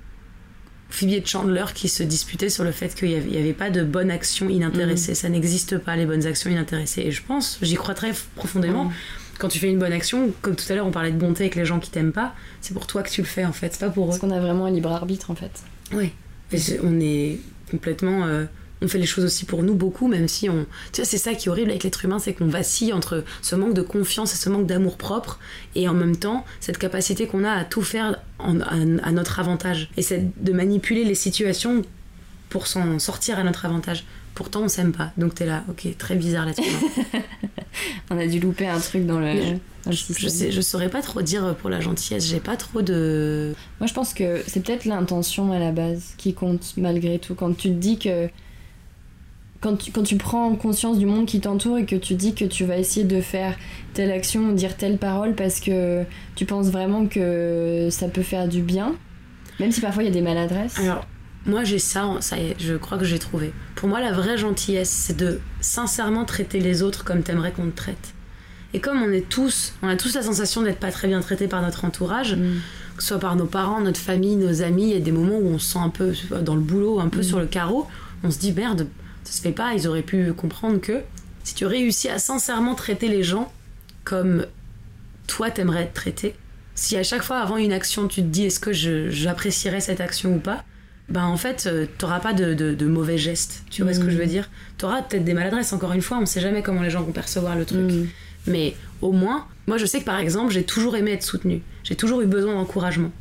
[0.90, 4.12] Phoebe et Chandler qui se disputaient sur le fait qu'il n'y avait, pas de bonnes
[4.12, 5.14] actions inintéressées.
[5.14, 5.16] Mm.
[5.16, 7.02] Ça n'existe pas, les bonnes actions inintéressées.
[7.02, 8.86] Et je pense, j'y crois très profondément.
[8.86, 8.94] Mm
[9.44, 11.56] quand tu fais une bonne action, comme tout à l'heure on parlait de bonté avec
[11.56, 13.86] les gens qui t'aiment pas, c'est pour toi que tu le fais en fait, c'est
[13.86, 14.08] pas pour eux.
[14.08, 15.52] Parce qu'on a vraiment un libre arbitre en fait.
[15.92, 16.14] Oui,
[16.82, 17.40] on est
[17.70, 18.26] complètement.
[18.26, 18.46] Euh,
[18.82, 20.66] on fait les choses aussi pour nous beaucoup, même si on.
[20.94, 23.58] Tu vois, c'est ça qui est horrible avec l'être humain, c'est qu'on vacille entre ce
[23.58, 25.40] manque de confiance et ce manque d'amour propre,
[25.76, 29.90] et en même temps, cette capacité qu'on a à tout faire à, notre avantage.
[29.98, 31.82] Et c'est de manipuler les situations
[32.50, 34.06] pour s'en sortir à notre avantage.
[34.36, 35.12] Pourtant, on s'aime pas.
[35.18, 36.70] Donc t'es là, ok, très bizarre là-dessus.
[38.10, 39.58] on a dû louper un truc dans le,
[39.90, 42.26] je, sais, je saurais pas trop dire pour la gentillesse.
[42.28, 43.54] J'ai pas trop de.
[43.80, 47.36] Moi, je pense que c'est peut-être l'intention à la base qui compte malgré tout.
[47.36, 48.30] Quand tu te dis que.
[49.60, 52.44] Quand tu, quand tu prends conscience du monde qui t'entoure et que tu dis que
[52.44, 53.58] tu vas essayer de faire
[53.94, 56.04] telle action ou dire telle parole parce que
[56.36, 58.94] tu penses vraiment que ça peut faire du bien,
[59.62, 60.78] même si parfois il y a des maladresses.
[60.80, 61.06] Alors,
[61.46, 63.54] moi, j'ai ça, ça y est, je crois que j'ai trouvé.
[63.76, 67.76] Pour moi, la vraie gentillesse, c'est de sincèrement traiter les autres comme t'aimerais qu'on te
[67.76, 68.14] traite.
[68.74, 71.48] Et comme on est tous, on a tous la sensation d'être pas très bien traités
[71.48, 72.62] par notre entourage, mm.
[72.96, 75.38] que ce soit par nos parents, notre famille, nos amis, il y a des moments
[75.38, 77.24] où on se sent un peu dans le boulot, un peu mm.
[77.24, 77.88] sur le carreau,
[78.24, 78.88] on se dit merde,
[79.24, 81.02] ça se fait pas, ils auraient pu comprendre que
[81.44, 83.52] si tu réussis à sincèrement traiter les gens
[84.06, 84.46] comme
[85.28, 86.36] toi t'aimerais être traité,
[86.74, 90.36] si à chaque fois avant une action tu te dis est-ce que j'apprécierais cette action
[90.36, 90.64] ou pas,
[91.10, 93.64] ben en fait, euh, t'auras pas de, de, mauvais gestes.
[93.70, 94.30] Tu vois ce que je veux mm.
[94.30, 94.50] dire?
[94.78, 97.56] T'auras peut-être des maladresses, encore une fois, on sait jamais comment les gens vont percevoir
[97.56, 97.92] le truc.
[97.92, 98.08] Mm.
[98.48, 101.62] Mais au moins, moi je sais que par exemple, j'ai toujours aimé être soutenue.
[101.84, 103.12] J'ai toujours eu besoin d'encouragement.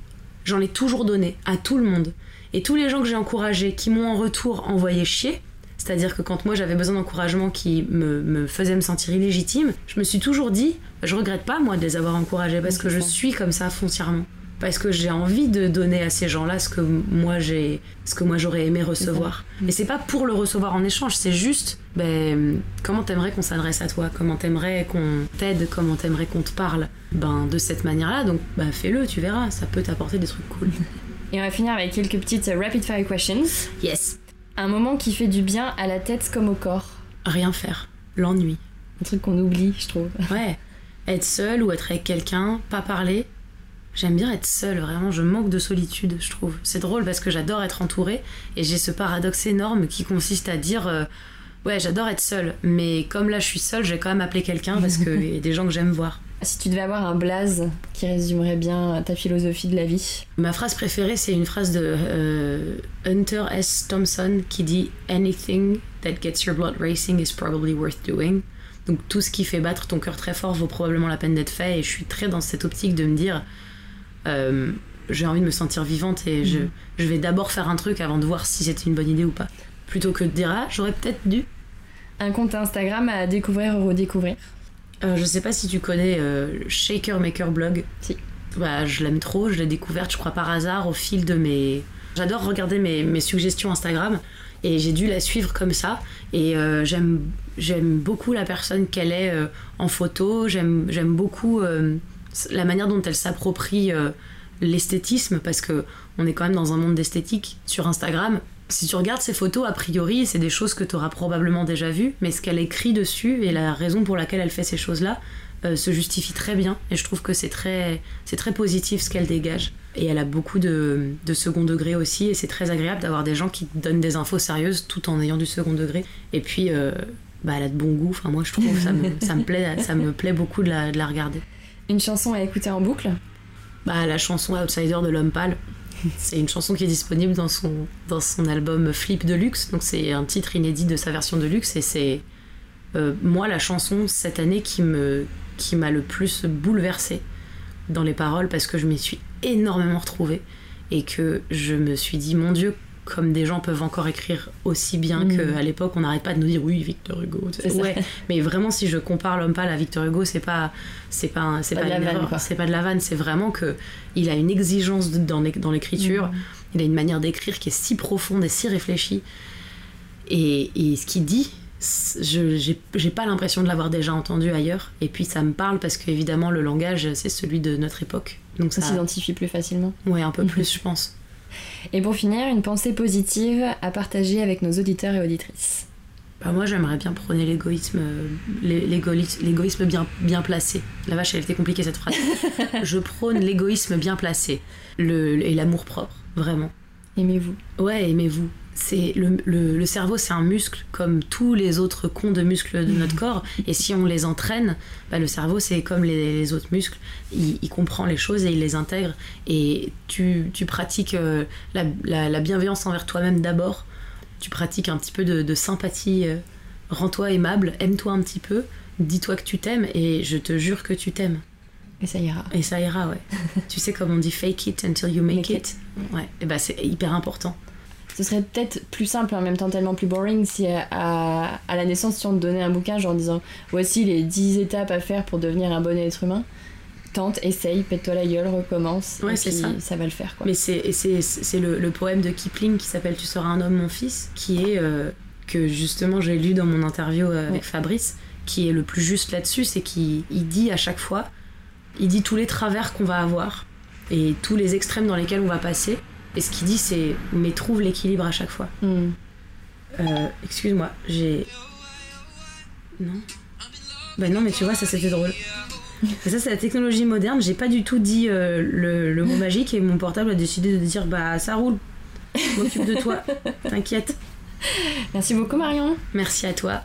[0.45, 2.13] J'en ai toujours donné à tout le monde.
[2.53, 5.41] Et tous les gens que j'ai encouragés, qui m'ont en retour envoyé chier,
[5.79, 9.99] c'est-à-dire que quand moi j'avais besoin d'encouragement qui me, me, faisait me sentir illégitime, je
[9.99, 13.01] me suis toujours dit, je regrette pas moi de les avoir encouragés parce que je
[13.01, 14.25] suis comme ça foncièrement
[14.63, 18.23] parce que j'ai envie de donner à ces gens-là ce que moi j'ai ce que
[18.23, 19.45] moi j'aurais aimé recevoir.
[19.61, 23.83] Mais c'est pas pour le recevoir en échange c'est juste ben comment t'aimerais qu'on s'adresse
[23.83, 24.09] à toi?
[24.17, 25.69] Comment t'aimerais qu'on t'aide?
[25.69, 26.87] Comment t'aimerais qu'on te parle?
[27.11, 30.71] Ben de cette manière-là donc ben, fais-le tu verras ça peut t'apporter des trucs cool.
[31.33, 33.43] Et on va finir avec quelques petites rapid fire questions.
[33.83, 34.21] Yes.
[34.57, 36.89] Un moment qui fait du bien à la tête comme au corps.
[37.27, 37.89] Rien faire.
[38.15, 38.59] L'ennui.
[39.01, 40.11] Un truc qu'on oublie je trouve.
[40.31, 40.57] Ouais.
[41.09, 43.27] Être seul ou être avec quelqu'un pas parler
[43.95, 46.55] J'aime bien être seule, vraiment, je manque de solitude, je trouve.
[46.63, 48.23] C'est drôle parce que j'adore être entourée
[48.57, 51.05] et j'ai ce paradoxe énorme qui consiste à dire euh,
[51.65, 54.43] Ouais, j'adore être seule, mais comme là je suis seule, je vais quand même appeler
[54.43, 56.21] quelqu'un parce qu'il y a des gens que j'aime voir.
[56.41, 60.53] Si tu devais avoir un blaze qui résumerait bien ta philosophie de la vie Ma
[60.53, 63.87] phrase préférée, c'est une phrase de euh, Hunter S.
[63.89, 68.41] Thompson qui dit Anything that gets your blood racing is probably worth doing.
[68.87, 71.51] Donc tout ce qui fait battre ton cœur très fort vaut probablement la peine d'être
[71.51, 71.79] fait.
[71.79, 73.45] Et je suis très dans cette optique de me dire
[74.27, 74.73] euh,
[75.11, 76.61] j'ai envie de me sentir vivante et je,
[76.99, 79.31] je vais d'abord faire un truc avant de voir si c'était une bonne idée ou
[79.31, 79.49] pas.
[79.87, 81.45] Plutôt que de dire ah, j'aurais peut-être dû.
[82.21, 84.37] Un compte Instagram à découvrir ou redécouvrir
[85.05, 87.85] euh, je sais pas si tu connais euh, Shaker Maker Blog.
[88.01, 88.17] Si.
[88.57, 91.83] Bah, je l'aime trop, je l'ai découverte, je crois, par hasard au fil de mes.
[92.17, 94.21] J'adore regarder mes, mes, suggestions Instagram
[94.63, 96.01] et j'ai dû la suivre comme ça.
[96.33, 97.31] Et euh, j'aime,
[97.99, 99.47] beaucoup la personne qu'elle est euh,
[99.79, 101.63] en photo, j'aime, j'aime beaucoup
[102.51, 103.93] la manière dont elle s'approprie
[104.61, 105.85] l'esthétisme parce que
[106.19, 108.41] on est quand même dans un monde d'esthétique sur Instagram
[108.73, 111.91] si tu regardes ses photos, a priori, c'est des choses que tu auras probablement déjà
[111.91, 115.21] vues, mais ce qu'elle écrit dessus et la raison pour laquelle elle fait ces choses-là
[115.65, 116.77] euh, se justifie très bien.
[116.91, 118.03] Et je trouve que c'est très,
[118.37, 119.73] très positif ce qu'elle dégage.
[119.95, 123.35] Et elle a beaucoup de, de second degré aussi, et c'est très agréable d'avoir des
[123.35, 126.05] gens qui donnent des infos sérieuses tout en ayant du second degré.
[126.33, 126.93] Et puis, euh,
[127.45, 128.11] bah, elle a de bon goût.
[128.11, 130.91] Enfin, moi, je trouve ça me, ça me plaît, ça me plaît beaucoup de la,
[130.93, 131.43] de la regarder.
[131.93, 133.11] Une chanson à écouter en boucle
[133.85, 135.59] Bah, la chanson Outsider de l'homme pâle.
[136.17, 137.71] C'est une chanson qui est disponible dans son,
[138.09, 141.45] dans son album Flip de Luxe, donc c'est un titre inédit de sa version de
[141.45, 142.23] luxe et c'est
[142.97, 145.27] euh, moi la chanson cette année qui me
[145.59, 147.21] qui m'a le plus bouleversée
[147.91, 150.41] dans les paroles parce que je m'y suis énormément retrouvée
[150.91, 152.75] et que je me suis dit mon Dieu
[153.05, 155.37] comme des gens peuvent encore écrire aussi bien Mm.
[155.37, 157.77] qu'à l'époque on n'arrête pas de nous dire oui Victor Hugo C'est ça.
[157.83, 157.97] ouais.
[158.29, 160.73] Mais vraiment si je compare l'homme pâle à Victor Hugo c'est pas
[161.11, 163.01] c'est pas c'est Pas pas, de la vanne, c'est pas de la vanne.
[163.01, 163.75] C'est vraiment que
[164.15, 166.27] il a une exigence dans dans l'écriture.
[166.29, 166.33] Mm.
[166.77, 169.23] il a une manière d'écrire qui est si profonde et si réfléchie.
[170.29, 171.51] Et, et ce qu'il dit
[172.21, 174.93] je j'ai pas l'impression de l'avoir déjà entendu ailleurs.
[175.01, 178.39] Et puis ça me parle parce que évidemment le langage c'est celui de notre époque.
[178.61, 179.93] Donc Ça ça s'identifie plus facilement.
[180.07, 181.17] ouais un peu plus je pense
[181.93, 185.87] Et pour finir, une pensée positive à partager avec nos auditeurs et auditrices.
[186.45, 188.27] Bah, moi j'aimerais bien prôner l'égoïsme euh,
[188.63, 190.81] l'é- l'égoïsme l'égoïsme bien, bien placé.
[191.07, 192.17] La vache elle était compliquée cette phrase.
[192.83, 194.61] je prône l'égoïsme bien placé
[194.99, 196.71] le, et l'amour propre, vraiment.
[197.17, 197.55] Aimez-vous.
[197.79, 198.49] Ouais, aimez-vous.
[198.75, 202.87] C'est le, le- le cerveau, c'est un muscle comme tous les autres cons de muscles
[202.87, 203.43] de notre corps.
[203.67, 204.77] Et si on les entraîne,
[205.11, 206.97] bah, le cerveau, c'est comme les, les autres muscles.
[207.35, 209.13] Il, il comprend les choses et il les intègre.
[209.47, 211.45] Et tu, tu pratiques euh,
[211.75, 213.85] la, la- la bienveillance envers toi-même d'abord.
[214.41, 216.27] Tu pratiques un petit peu de, de sympathie.
[216.27, 216.39] euh,
[216.91, 218.65] Rends-toi aimable, aime-toi un petit peu.
[218.99, 221.41] Dis-toi que tu t'aimes et je te jure que tu t'aimes.
[222.03, 222.45] Et ça ira.
[222.53, 223.19] Et ça ira, ouais.
[223.69, 225.57] tu sais comme on dit fake it until you make, Make it.
[225.99, 226.13] it.
[226.13, 227.57] Ouais, et bah c'est hyper important.
[228.17, 231.61] Ce serait peut-être plus simple et en même temps tellement plus boring si à, à-
[231.69, 233.41] à la naissance, si on te donnait un bouquin genre en disant
[233.71, 236.45] voici les 10 étapes à faire pour devenir un bon être humain.
[237.15, 239.19] Tente, essaye, pète-toi la gueule, recommence.
[239.23, 239.69] Ouais, c'est ça.
[239.97, 240.47] va le faire quoi.
[240.47, 243.75] Mais c'est c'est c'est le, le poème de Kipling qui s'appelle Tu seras un homme,
[243.77, 245.11] mon fils, qui est euh,
[245.47, 247.67] que justement j'ai lu dans mon interview euh, avec Ouais.
[247.69, 251.25] Fabrice, qui est le plus juste là-dessus, c'est qu'il il dit à chaque fois,
[252.01, 253.67] il dit tous les travers qu'on va avoir
[254.11, 255.99] et tous les extrêmes dans lesquels on va passer.
[256.37, 258.69] Et ce qu'il dit, c'est mais trouve l'équilibre à chaque fois.
[258.81, 259.11] Hmm.
[260.01, 261.47] Euh, Excuse-moi, j'ai.
[263.01, 263.13] Non.
[264.19, 265.33] Bah non, mais tu vois, ça c'était drôle.
[266.27, 267.41] Et ça, c'est la technologie moderne.
[267.41, 270.77] J'ai pas du tout dit euh, le, le mot magique et mon portable a décidé
[270.77, 271.77] de dire bah ça roule.
[272.35, 273.23] Je m'occupe de toi.
[273.69, 274.17] T'inquiète.
[275.15, 275.97] Merci beaucoup Marion.
[276.15, 276.83] Merci à toi.